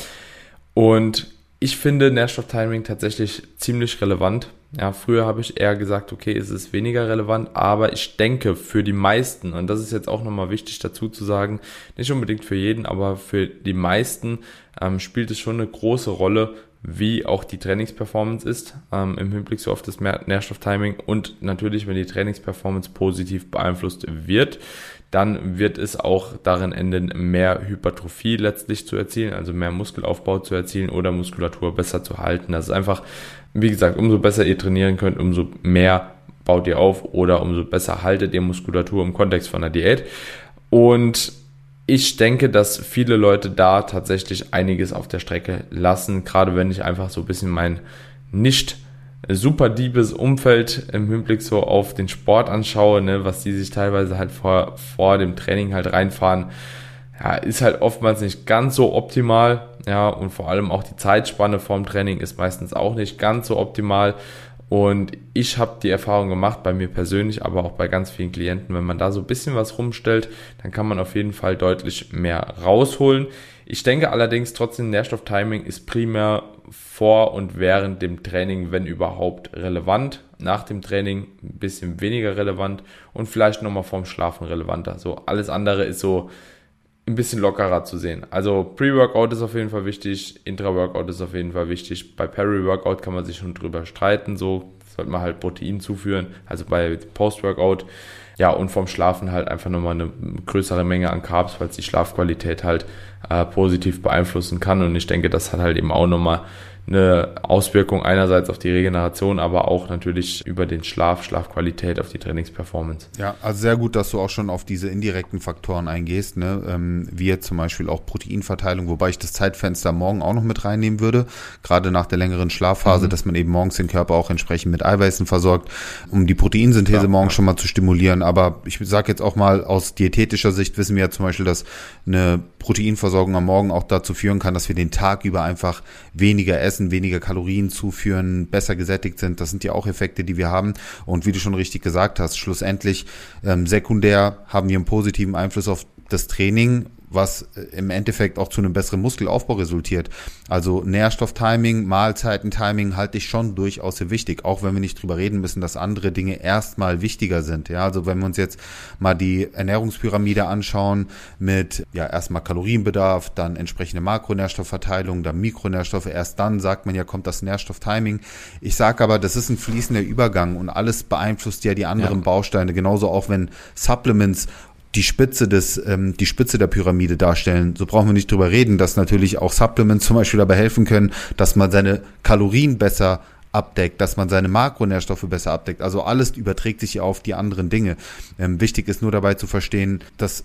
Und 0.73 1.34
ich 1.59 1.77
finde 1.77 2.11
Nährstofftiming 2.11 2.83
tatsächlich 2.83 3.43
ziemlich 3.57 4.01
relevant. 4.01 4.49
Ja, 4.77 4.91
früher 4.91 5.25
habe 5.25 5.39
ich 5.39 5.59
eher 5.59 5.75
gesagt, 5.75 6.11
okay, 6.11 6.37
es 6.37 6.49
ist 6.49 6.73
weniger 6.73 7.07
relevant, 7.07 7.49
aber 7.53 7.93
ich 7.93 8.17
denke 8.17 8.55
für 8.55 8.83
die 8.83 8.93
meisten, 8.93 9.53
und 9.53 9.67
das 9.67 9.79
ist 9.79 9.93
jetzt 9.93 10.09
auch 10.09 10.23
nochmal 10.23 10.49
wichtig 10.49 10.79
dazu 10.79 11.07
zu 11.07 11.23
sagen, 11.23 11.61
nicht 11.97 12.11
unbedingt 12.11 12.43
für 12.43 12.55
jeden, 12.55 12.85
aber 12.85 13.15
für 13.15 13.47
die 13.47 13.73
meisten 13.73 14.39
ähm, 14.81 14.99
spielt 14.99 15.31
es 15.31 15.39
schon 15.39 15.61
eine 15.61 15.67
große 15.67 16.09
Rolle, 16.09 16.55
wie 16.87 17.25
auch 17.25 17.43
die 17.43 17.57
Trainingsperformance 17.57 18.47
ist, 18.47 18.75
ähm, 18.91 19.17
im 19.17 19.31
Hinblick 19.31 19.59
so 19.59 19.71
auf 19.71 19.81
das 19.81 19.99
Nährstofftiming 19.99 20.97
und 21.05 21.41
natürlich, 21.41 21.87
wenn 21.87 21.95
die 21.95 22.05
Trainingsperformance 22.05 22.89
positiv 22.93 23.49
beeinflusst 23.49 24.05
wird, 24.07 24.59
dann 25.15 25.57
wird 25.57 25.77
es 25.77 25.97
auch 25.97 26.33
darin 26.43 26.73
enden, 26.73 27.09
mehr 27.31 27.61
Hypertrophie 27.65 28.35
letztlich 28.35 28.85
zu 28.85 28.97
erzielen, 28.97 29.31
also 29.31 29.53
mehr 29.53 29.71
Muskelaufbau 29.71 30.39
zu 30.39 30.55
erzielen 30.55 30.89
oder 30.89 31.13
Muskulatur 31.13 31.73
besser 31.73 32.03
zu 32.03 32.17
halten. 32.17 32.51
Das 32.51 32.65
ist 32.65 32.71
einfach, 32.71 33.01
wie 33.53 33.69
gesagt, 33.69 33.97
umso 33.97 34.19
besser 34.19 34.45
ihr 34.45 34.57
trainieren 34.57 34.97
könnt, 34.97 35.17
umso 35.17 35.47
mehr 35.63 36.11
baut 36.43 36.67
ihr 36.67 36.77
auf 36.77 37.05
oder 37.05 37.41
umso 37.41 37.63
besser 37.63 38.03
haltet 38.03 38.33
ihr 38.33 38.41
Muskulatur 38.41 39.05
im 39.05 39.13
Kontext 39.13 39.47
von 39.47 39.61
der 39.61 39.69
Diät. 39.69 40.03
Und 40.69 41.31
ich 41.85 42.17
denke, 42.17 42.49
dass 42.49 42.77
viele 42.77 43.15
Leute 43.15 43.49
da 43.49 43.83
tatsächlich 43.83 44.53
einiges 44.53 44.91
auf 44.91 45.07
der 45.07 45.19
Strecke 45.19 45.63
lassen, 45.69 46.25
gerade 46.25 46.57
wenn 46.57 46.71
ich 46.71 46.83
einfach 46.83 47.09
so 47.09 47.21
ein 47.21 47.27
bisschen 47.27 47.49
mein 47.49 47.79
nicht 48.33 48.75
super 49.29 49.69
diebes 49.69 50.13
Umfeld 50.13 50.87
im 50.91 51.09
Hinblick 51.09 51.41
so 51.41 51.63
auf 51.63 51.93
den 51.93 52.07
Sport 52.07 52.49
anschaue, 52.49 53.01
ne, 53.01 53.25
was 53.25 53.43
die 53.43 53.53
sich 53.53 53.69
teilweise 53.69 54.17
halt 54.17 54.31
vor, 54.31 54.77
vor 54.77 55.17
dem 55.17 55.35
Training 55.35 55.73
halt 55.73 55.91
reinfahren, 55.91 56.51
ja, 57.19 57.35
ist 57.35 57.61
halt 57.61 57.81
oftmals 57.81 58.21
nicht 58.21 58.45
ganz 58.45 58.75
so 58.75 58.93
optimal, 58.93 59.69
ja, 59.87 60.09
und 60.09 60.31
vor 60.31 60.49
allem 60.49 60.71
auch 60.71 60.83
die 60.83 60.95
Zeitspanne 60.95 61.59
vorm 61.59 61.85
Training 61.85 62.19
ist 62.19 62.37
meistens 62.37 62.73
auch 62.73 62.95
nicht 62.95 63.19
ganz 63.19 63.47
so 63.47 63.57
optimal. 63.57 64.15
Und 64.67 65.11
ich 65.33 65.57
habe 65.57 65.77
die 65.83 65.89
Erfahrung 65.89 66.29
gemacht, 66.29 66.63
bei 66.63 66.73
mir 66.73 66.87
persönlich, 66.87 67.45
aber 67.45 67.63
auch 67.63 67.73
bei 67.73 67.87
ganz 67.87 68.09
vielen 68.09 68.31
Klienten, 68.31 68.73
wenn 68.73 68.83
man 68.83 68.97
da 68.97 69.11
so 69.11 69.19
ein 69.19 69.27
bisschen 69.27 69.55
was 69.55 69.77
rumstellt, 69.77 70.27
dann 70.63 70.71
kann 70.71 70.87
man 70.87 70.99
auf 70.99 71.15
jeden 71.15 71.33
Fall 71.33 71.55
deutlich 71.55 72.11
mehr 72.11 72.55
rausholen. 72.63 73.27
Ich 73.67 73.83
denke 73.83 74.11
allerdings 74.11 74.53
trotzdem, 74.53 74.89
Nährstofftiming 74.89 75.63
ist 75.63 75.85
primär 75.85 76.43
vor 76.69 77.33
und 77.33 77.59
während 77.59 78.01
dem 78.01 78.23
Training, 78.23 78.71
wenn 78.71 78.87
überhaupt, 78.87 79.55
relevant. 79.55 80.21
Nach 80.39 80.63
dem 80.63 80.81
Training 80.81 81.27
ein 81.43 81.59
bisschen 81.59 82.01
weniger 82.01 82.35
relevant 82.35 82.83
und 83.13 83.27
vielleicht 83.27 83.61
nochmal 83.61 83.83
vorm 83.83 84.05
Schlafen 84.05 84.47
relevanter. 84.47 84.99
So 84.99 85.21
alles 85.27 85.49
andere 85.49 85.85
ist 85.85 85.99
so 85.99 86.29
ein 87.07 87.15
bisschen 87.15 87.39
lockerer 87.39 87.83
zu 87.83 87.97
sehen. 87.97 88.25
Also 88.31 88.63
Pre-Workout 88.63 89.33
ist 89.33 89.41
auf 89.41 89.53
jeden 89.53 89.69
Fall 89.69 89.85
wichtig, 89.85 90.41
Intra-Workout 90.45 91.09
ist 91.09 91.21
auf 91.21 91.33
jeden 91.33 91.51
Fall 91.51 91.69
wichtig. 91.69 92.15
Bei 92.15 92.25
Peri-Workout 92.25 93.01
kann 93.01 93.13
man 93.13 93.25
sich 93.25 93.37
schon 93.37 93.53
drüber 93.53 93.85
streiten, 93.85 94.37
so 94.37 94.73
sollte 94.95 95.11
man 95.11 95.21
halt 95.21 95.39
Protein 95.39 95.79
zuführen. 95.79 96.27
Also 96.45 96.65
bei 96.65 96.97
Post-Workout 97.13 97.85
ja, 98.37 98.49
und 98.49 98.69
vom 98.69 98.87
Schlafen 98.87 99.31
halt 99.31 99.47
einfach 99.47 99.69
nochmal 99.69 99.93
eine 99.93 100.11
größere 100.45 100.83
Menge 100.83 101.09
an 101.09 101.21
Carbs, 101.21 101.59
weil 101.59 101.69
es 101.69 101.75
die 101.75 101.83
Schlafqualität 101.83 102.63
halt 102.63 102.85
äh, 103.29 103.45
positiv 103.45 104.01
beeinflussen 104.01 104.59
kann. 104.59 104.81
Und 104.81 104.95
ich 104.95 105.07
denke, 105.07 105.29
das 105.29 105.53
hat 105.53 105.61
halt 105.61 105.77
eben 105.77 105.91
auch 105.91 106.07
nochmal 106.07 106.41
eine 106.87 107.35
Auswirkung 107.41 108.03
einerseits 108.03 108.49
auf 108.49 108.59
die 108.59 108.69
Regeneration, 108.69 109.39
aber 109.39 109.67
auch 109.67 109.89
natürlich 109.89 110.45
über 110.45 110.65
den 110.65 110.83
Schlaf, 110.83 111.23
Schlafqualität 111.23 111.99
auf 111.99 112.09
die 112.09 112.19
Trainingsperformance. 112.19 113.07
Ja, 113.17 113.35
also 113.41 113.59
sehr 113.59 113.75
gut, 113.75 113.95
dass 113.95 114.11
du 114.11 114.19
auch 114.19 114.29
schon 114.29 114.49
auf 114.51 114.65
diese 114.65 114.89
indirekten 114.89 115.39
Faktoren 115.39 115.87
eingehst, 115.87 116.37
ne? 116.37 116.61
ähm, 116.67 117.07
wie 117.11 117.25
jetzt 117.25 117.47
zum 117.47 117.57
Beispiel 117.57 117.89
auch 117.89 118.05
Proteinverteilung, 118.05 118.87
wobei 118.87 119.09
ich 119.09 119.17
das 119.17 119.33
Zeitfenster 119.33 119.91
morgen 119.91 120.21
auch 120.21 120.33
noch 120.33 120.43
mit 120.43 120.63
reinnehmen 120.63 120.99
würde, 120.99 121.25
gerade 121.63 121.89
nach 121.89 122.05
der 122.05 122.19
längeren 122.19 122.51
Schlafphase, 122.51 123.05
mhm. 123.05 123.09
dass 123.09 123.25
man 123.25 123.35
eben 123.35 123.49
morgens 123.49 123.75
den 123.75 123.87
Körper 123.87 124.13
auch 124.13 124.29
entsprechend 124.29 124.71
mit 124.71 124.85
Eiweißen 124.85 125.25
versorgt, 125.25 125.69
um 126.11 126.27
die 126.27 126.35
Proteinsynthese 126.35 127.03
ja, 127.03 127.07
morgens 127.07 127.33
ja. 127.33 127.35
schon 127.37 127.45
mal 127.45 127.55
zu 127.55 127.67
stimulieren. 127.67 128.21
Aber 128.21 128.61
ich 128.65 128.79
sage 128.81 129.07
jetzt 129.11 129.21
auch 129.21 129.35
mal 129.35 129.63
aus 129.63 129.95
diätetischer 129.95 130.51
Sicht 130.51 130.77
wissen 130.77 130.95
wir 130.95 131.03
ja 131.03 131.09
zum 131.09 131.25
Beispiel, 131.25 131.45
dass 131.45 131.65
eine 132.05 132.41
Proteinversorgung 132.59 133.35
am 133.35 133.45
Morgen 133.45 133.71
auch 133.71 133.83
dazu 133.83 134.13
führen 134.13 134.39
kann, 134.39 134.53
dass 134.53 134.67
wir 134.67 134.75
den 134.75 134.91
Tag 134.91 135.25
über 135.25 135.43
einfach 135.43 135.81
weniger 136.13 136.61
essen 136.61 136.91
weniger 136.91 137.19
Kalorien 137.19 137.69
zuführen, 137.69 138.47
besser 138.47 138.75
gesättigt 138.75 139.19
sind. 139.19 139.41
Das 139.41 139.49
sind 139.49 139.63
ja 139.63 139.71
auch 139.71 139.87
Effekte, 139.87 140.23
die 140.23 140.37
wir 140.37 140.49
haben. 140.49 140.73
Und 141.05 141.25
wie 141.25 141.31
du 141.31 141.39
schon 141.39 141.55
richtig 141.55 141.81
gesagt 141.81 142.19
hast, 142.19 142.37
schlussendlich 142.37 143.05
ähm, 143.43 143.67
sekundär 143.67 144.39
haben 144.47 144.69
wir 144.69 144.77
einen 144.77 144.85
positiven 144.85 145.35
Einfluss 145.35 145.67
auf 145.67 145.85
das 146.09 146.27
Training 146.27 146.85
was 147.09 147.43
äh, 147.55 147.61
im 147.77 147.89
Endeffekt 147.89 148.37
auch 148.37 148.49
zu 148.49 148.61
einem 148.61 148.73
besseren 148.73 149.01
Muskelaufbau 149.01 149.55
resultiert. 149.55 150.09
Also 150.49 150.83
Nährstofftiming, 150.83 151.85
Mahlzeitentiming 151.85 152.95
halte 152.95 153.17
ich 153.17 153.27
schon 153.27 153.55
durchaus 153.55 153.97
für 153.97 154.09
wichtig, 154.09 154.45
auch 154.45 154.63
wenn 154.63 154.73
wir 154.73 154.79
nicht 154.79 155.01
drüber 155.01 155.17
reden 155.17 155.41
müssen, 155.41 155.61
dass 155.61 155.77
andere 155.77 156.11
Dinge 156.11 156.41
erstmal 156.41 157.01
wichtiger 157.01 157.41
sind. 157.41 157.69
Ja, 157.69 157.83
also 157.83 158.05
wenn 158.05 158.19
wir 158.19 158.25
uns 158.25 158.37
jetzt 158.37 158.59
mal 158.99 159.13
die 159.13 159.51
Ernährungspyramide 159.53 160.45
anschauen 160.45 161.07
mit 161.39 161.85
ja 161.93 162.07
erstmal 162.07 162.43
Kalorienbedarf, 162.43 163.29
dann 163.31 163.55
entsprechende 163.55 164.01
Makronährstoffverteilung, 164.01 165.23
dann 165.23 165.39
Mikronährstoffe, 165.39 166.07
erst 166.07 166.39
dann 166.39 166.59
sagt 166.59 166.85
man 166.85 166.95
ja, 166.95 167.03
kommt 167.03 167.27
das 167.27 167.41
Nährstofftiming. 167.41 168.19
Ich 168.61 168.75
sage 168.75 169.03
aber, 169.03 169.19
das 169.19 169.35
ist 169.35 169.49
ein 169.49 169.57
fließender 169.57 170.01
Übergang 170.01 170.55
und 170.57 170.69
alles 170.69 171.03
beeinflusst 171.03 171.63
ja 171.63 171.73
die 171.73 171.85
anderen 171.85 172.19
ja. 172.19 172.23
Bausteine, 172.23 172.73
genauso 172.73 173.09
auch 173.09 173.29
wenn 173.29 173.49
Supplements 173.75 174.47
die 174.95 175.03
Spitze 175.03 175.47
des, 175.47 175.81
ähm, 175.85 176.15
die 176.17 176.25
Spitze 176.25 176.57
der 176.57 176.67
Pyramide 176.67 177.17
darstellen. 177.17 177.75
So 177.75 177.85
brauchen 177.85 178.07
wir 178.07 178.13
nicht 178.13 178.31
drüber 178.31 178.51
reden, 178.51 178.77
dass 178.77 178.95
natürlich 178.95 179.37
auch 179.39 179.51
Supplements 179.51 180.05
zum 180.05 180.15
Beispiel 180.15 180.37
dabei 180.37 180.55
helfen 180.55 180.85
können, 180.85 181.11
dass 181.37 181.55
man 181.55 181.71
seine 181.71 182.01
Kalorien 182.23 182.77
besser 182.77 183.21
abdeckt, 183.51 184.01
dass 184.01 184.17
man 184.17 184.29
seine 184.29 184.47
Makronährstoffe 184.47 185.25
besser 185.29 185.51
abdeckt. 185.51 185.81
Also 185.81 186.03
alles 186.03 186.31
überträgt 186.31 186.81
sich 186.81 186.99
auf 186.99 187.21
die 187.21 187.33
anderen 187.33 187.69
Dinge. 187.69 187.97
Ähm, 188.37 188.59
wichtig 188.59 188.87
ist 188.87 189.01
nur 189.01 189.11
dabei 189.11 189.35
zu 189.35 189.47
verstehen, 189.47 190.01
dass 190.17 190.43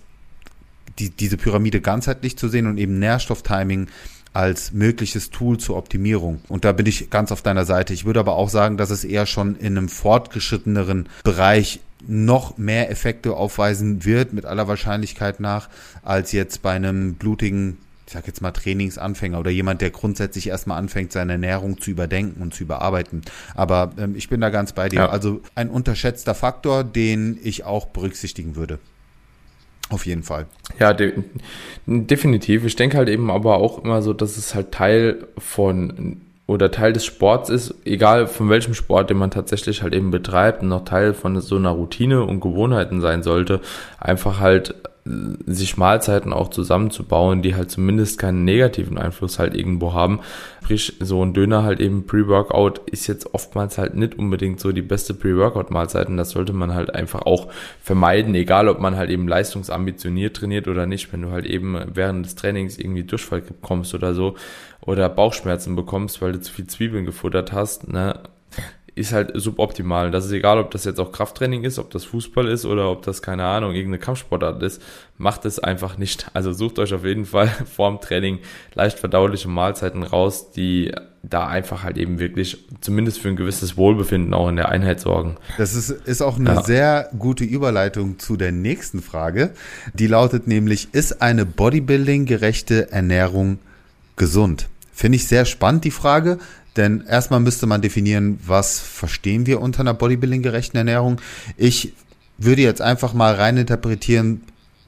die, 0.99 1.09
diese 1.09 1.37
Pyramide 1.37 1.81
ganzheitlich 1.81 2.37
zu 2.37 2.47
sehen 2.47 2.67
und 2.67 2.77
eben 2.77 2.99
Nährstofftiming 2.99 3.87
als 4.33 4.71
mögliches 4.71 5.29
Tool 5.29 5.57
zur 5.57 5.75
Optimierung. 5.75 6.39
Und 6.47 6.63
da 6.63 6.71
bin 6.71 6.85
ich 6.85 7.09
ganz 7.09 7.33
auf 7.33 7.41
deiner 7.41 7.65
Seite. 7.65 7.93
Ich 7.93 8.05
würde 8.05 8.21
aber 8.21 8.35
auch 8.35 8.49
sagen, 8.49 8.77
dass 8.77 8.89
es 8.89 9.03
eher 9.03 9.25
schon 9.25 9.57
in 9.57 9.77
einem 9.77 9.89
fortgeschritteneren 9.89 11.09
Bereich 11.23 11.81
noch 12.07 12.57
mehr 12.57 12.89
Effekte 12.89 13.35
aufweisen 13.35 14.05
wird, 14.05 14.33
mit 14.33 14.45
aller 14.45 14.67
Wahrscheinlichkeit 14.67 15.39
nach, 15.39 15.69
als 16.03 16.31
jetzt 16.31 16.61
bei 16.61 16.71
einem 16.71 17.15
blutigen, 17.15 17.77
ich 18.07 18.13
sag 18.13 18.27
jetzt 18.27 18.41
mal 18.41 18.51
Trainingsanfänger 18.51 19.39
oder 19.39 19.51
jemand, 19.51 19.81
der 19.81 19.91
grundsätzlich 19.91 20.47
erstmal 20.47 20.77
anfängt, 20.77 21.11
seine 21.11 21.33
Ernährung 21.33 21.79
zu 21.79 21.91
überdenken 21.91 22.41
und 22.41 22.53
zu 22.53 22.63
überarbeiten. 22.63 23.21
Aber 23.55 23.91
ähm, 23.97 24.15
ich 24.15 24.29
bin 24.29 24.41
da 24.41 24.49
ganz 24.49 24.73
bei 24.73 24.89
dir. 24.89 24.99
Ja. 24.99 25.09
Also 25.09 25.41
ein 25.55 25.69
unterschätzter 25.69 26.35
Faktor, 26.35 26.83
den 26.83 27.39
ich 27.41 27.63
auch 27.63 27.87
berücksichtigen 27.87 28.55
würde. 28.55 28.79
Auf 29.89 30.05
jeden 30.05 30.23
Fall. 30.23 30.47
Ja, 30.79 30.93
de 30.93 31.13
definitiv. 31.85 32.63
Ich 32.63 32.77
denke 32.77 32.97
halt 32.97 33.09
eben 33.09 33.29
aber 33.29 33.57
auch 33.57 33.83
immer 33.83 34.01
so, 34.01 34.13
dass 34.13 34.37
es 34.37 34.55
halt 34.55 34.71
Teil 34.71 35.27
von 35.37 36.21
oder 36.51 36.69
Teil 36.69 36.91
des 36.91 37.05
Sports 37.05 37.49
ist, 37.49 37.73
egal 37.85 38.27
von 38.27 38.49
welchem 38.49 38.73
Sport, 38.73 39.09
den 39.09 39.17
man 39.17 39.31
tatsächlich 39.31 39.83
halt 39.83 39.93
eben 39.93 40.11
betreibt, 40.11 40.63
noch 40.63 40.83
Teil 40.83 41.13
von 41.13 41.39
so 41.39 41.55
einer 41.55 41.69
Routine 41.69 42.23
und 42.23 42.41
Gewohnheiten 42.41 42.99
sein 42.99 43.23
sollte, 43.23 43.61
einfach 43.99 44.41
halt 44.41 44.75
sich 45.03 45.77
Mahlzeiten 45.77 46.31
auch 46.31 46.49
zusammenzubauen, 46.49 47.41
die 47.41 47.55
halt 47.55 47.71
zumindest 47.71 48.19
keinen 48.19 48.45
negativen 48.45 48.99
Einfluss 48.99 49.39
halt 49.39 49.55
irgendwo 49.55 49.93
haben. 49.93 50.19
Sprich, 50.63 50.93
so 50.99 51.25
ein 51.25 51.33
Döner 51.33 51.63
halt 51.63 51.79
eben 51.79 52.05
Pre-Workout 52.05 52.79
ist 52.89 53.07
jetzt 53.07 53.33
oftmals 53.33 53.79
halt 53.79 53.95
nicht 53.95 54.17
unbedingt 54.17 54.59
so 54.59 54.71
die 54.71 54.83
beste 54.83 55.15
Pre-Workout-Mahlzeit 55.15 56.07
und 56.07 56.17
das 56.17 56.29
sollte 56.29 56.53
man 56.53 56.75
halt 56.75 56.93
einfach 56.93 57.23
auch 57.23 57.47
vermeiden, 57.81 58.35
egal 58.35 58.67
ob 58.67 58.79
man 58.79 58.95
halt 58.95 59.09
eben 59.09 59.27
leistungsambitioniert 59.27 60.37
trainiert 60.37 60.67
oder 60.67 60.85
nicht, 60.85 61.11
wenn 61.11 61.23
du 61.23 61.31
halt 61.31 61.45
eben 61.45 61.77
während 61.93 62.25
des 62.25 62.35
Trainings 62.35 62.77
irgendwie 62.77 63.03
Durchfall 63.03 63.41
bekommst 63.41 63.95
oder 63.95 64.13
so 64.13 64.35
oder 64.81 65.09
Bauchschmerzen 65.09 65.75
bekommst, 65.75 66.21
weil 66.21 66.33
du 66.33 66.41
zu 66.41 66.53
viel 66.53 66.67
Zwiebeln 66.67 67.05
gefuttert 67.05 67.51
hast, 67.51 67.91
ne, 67.91 68.19
ist 68.93 69.13
halt 69.13 69.31
suboptimal. 69.35 70.11
Das 70.11 70.25
ist 70.25 70.31
egal, 70.31 70.59
ob 70.59 70.71
das 70.71 70.83
jetzt 70.83 70.99
auch 70.99 71.11
Krafttraining 71.11 71.63
ist, 71.63 71.79
ob 71.79 71.89
das 71.91 72.03
Fußball 72.03 72.47
ist 72.47 72.65
oder 72.65 72.91
ob 72.91 73.03
das, 73.03 73.21
keine 73.21 73.45
Ahnung, 73.45 73.73
irgendeine 73.73 73.99
Kampfsportart 73.99 74.61
ist. 74.63 74.81
Macht 75.17 75.45
es 75.45 75.59
einfach 75.59 75.97
nicht. 75.97 76.27
Also 76.33 76.51
sucht 76.51 76.77
euch 76.77 76.93
auf 76.93 77.05
jeden 77.05 77.25
Fall 77.25 77.47
vorm 77.75 78.01
Training 78.01 78.39
leicht 78.73 78.99
verdauliche 78.99 79.47
Mahlzeiten 79.47 80.03
raus, 80.03 80.51
die 80.51 80.91
da 81.23 81.47
einfach 81.47 81.83
halt 81.83 81.97
eben 81.97 82.19
wirklich 82.19 82.65
zumindest 82.81 83.19
für 83.19 83.29
ein 83.29 83.35
gewisses 83.35 83.77
Wohlbefinden 83.77 84.33
auch 84.33 84.49
in 84.49 84.55
der 84.55 84.69
Einheit 84.69 84.99
sorgen. 84.99 85.37
Das 85.57 85.75
ist, 85.75 85.89
ist 85.89 86.21
auch 86.21 86.37
eine 86.37 86.55
ja. 86.55 86.63
sehr 86.63 87.09
gute 87.17 87.43
Überleitung 87.43 88.19
zu 88.19 88.37
der 88.37 88.51
nächsten 88.51 89.01
Frage. 89.01 89.51
Die 89.93 90.07
lautet 90.07 90.47
nämlich, 90.47 90.89
ist 90.93 91.21
eine 91.21 91.45
Bodybuilding-gerechte 91.45 92.91
Ernährung 92.91 93.59
gesund? 94.15 94.67
Finde 94.91 95.15
ich 95.15 95.27
sehr 95.27 95.45
spannend, 95.45 95.83
die 95.83 95.91
Frage. 95.91 96.37
Denn 96.77 97.03
erstmal 97.05 97.39
müsste 97.39 97.67
man 97.67 97.81
definieren, 97.81 98.39
was 98.45 98.79
verstehen 98.79 99.45
wir 99.45 99.61
unter 99.61 99.81
einer 99.81 99.93
Bodybuilding-gerechten 99.93 100.77
Ernährung. 100.77 101.19
Ich 101.57 101.93
würde 102.37 102.61
jetzt 102.61 102.81
einfach 102.81 103.13
mal 103.13 103.35
rein 103.35 103.57
interpretieren, 103.57 104.41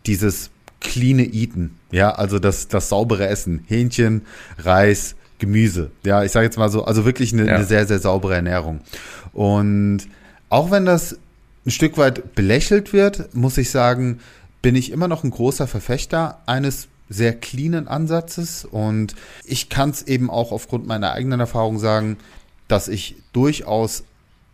dieses 0.05 0.49
clean 0.79 1.19
Eaten, 1.19 1.79
ja, 1.91 2.11
also 2.11 2.39
das, 2.39 2.67
das 2.67 2.89
saubere 2.89 3.27
Essen, 3.27 3.63
Hähnchen, 3.67 4.23
Reis, 4.57 5.15
Gemüse, 5.39 5.91
ja, 6.05 6.23
ich 6.23 6.31
sage 6.31 6.45
jetzt 6.45 6.57
mal 6.57 6.69
so, 6.69 6.85
also 6.85 7.05
wirklich 7.05 7.33
eine, 7.33 7.47
ja. 7.47 7.55
eine 7.55 7.65
sehr, 7.65 7.85
sehr 7.85 7.99
saubere 7.99 8.35
Ernährung. 8.35 8.81
Und 9.33 10.01
auch 10.49 10.71
wenn 10.71 10.85
das 10.85 11.17
ein 11.65 11.71
Stück 11.71 11.97
weit 11.97 12.35
belächelt 12.35 12.93
wird, 12.93 13.33
muss 13.33 13.57
ich 13.57 13.71
sagen, 13.71 14.19
bin 14.61 14.75
ich 14.75 14.91
immer 14.91 15.07
noch 15.07 15.23
ein 15.23 15.31
großer 15.31 15.67
Verfechter 15.67 16.39
eines 16.45 16.87
sehr 17.13 17.33
cleanen 17.33 17.87
Ansatzes 17.87 18.65
und 18.65 19.15
ich 19.43 19.69
kann 19.69 19.91
es 19.91 20.03
eben 20.03 20.29
auch 20.29 20.51
aufgrund 20.51 20.87
meiner 20.87 21.11
eigenen 21.11 21.39
Erfahrung 21.39 21.79
sagen, 21.79 22.17
dass 22.67 22.87
ich 22.87 23.15
durchaus 23.33 24.03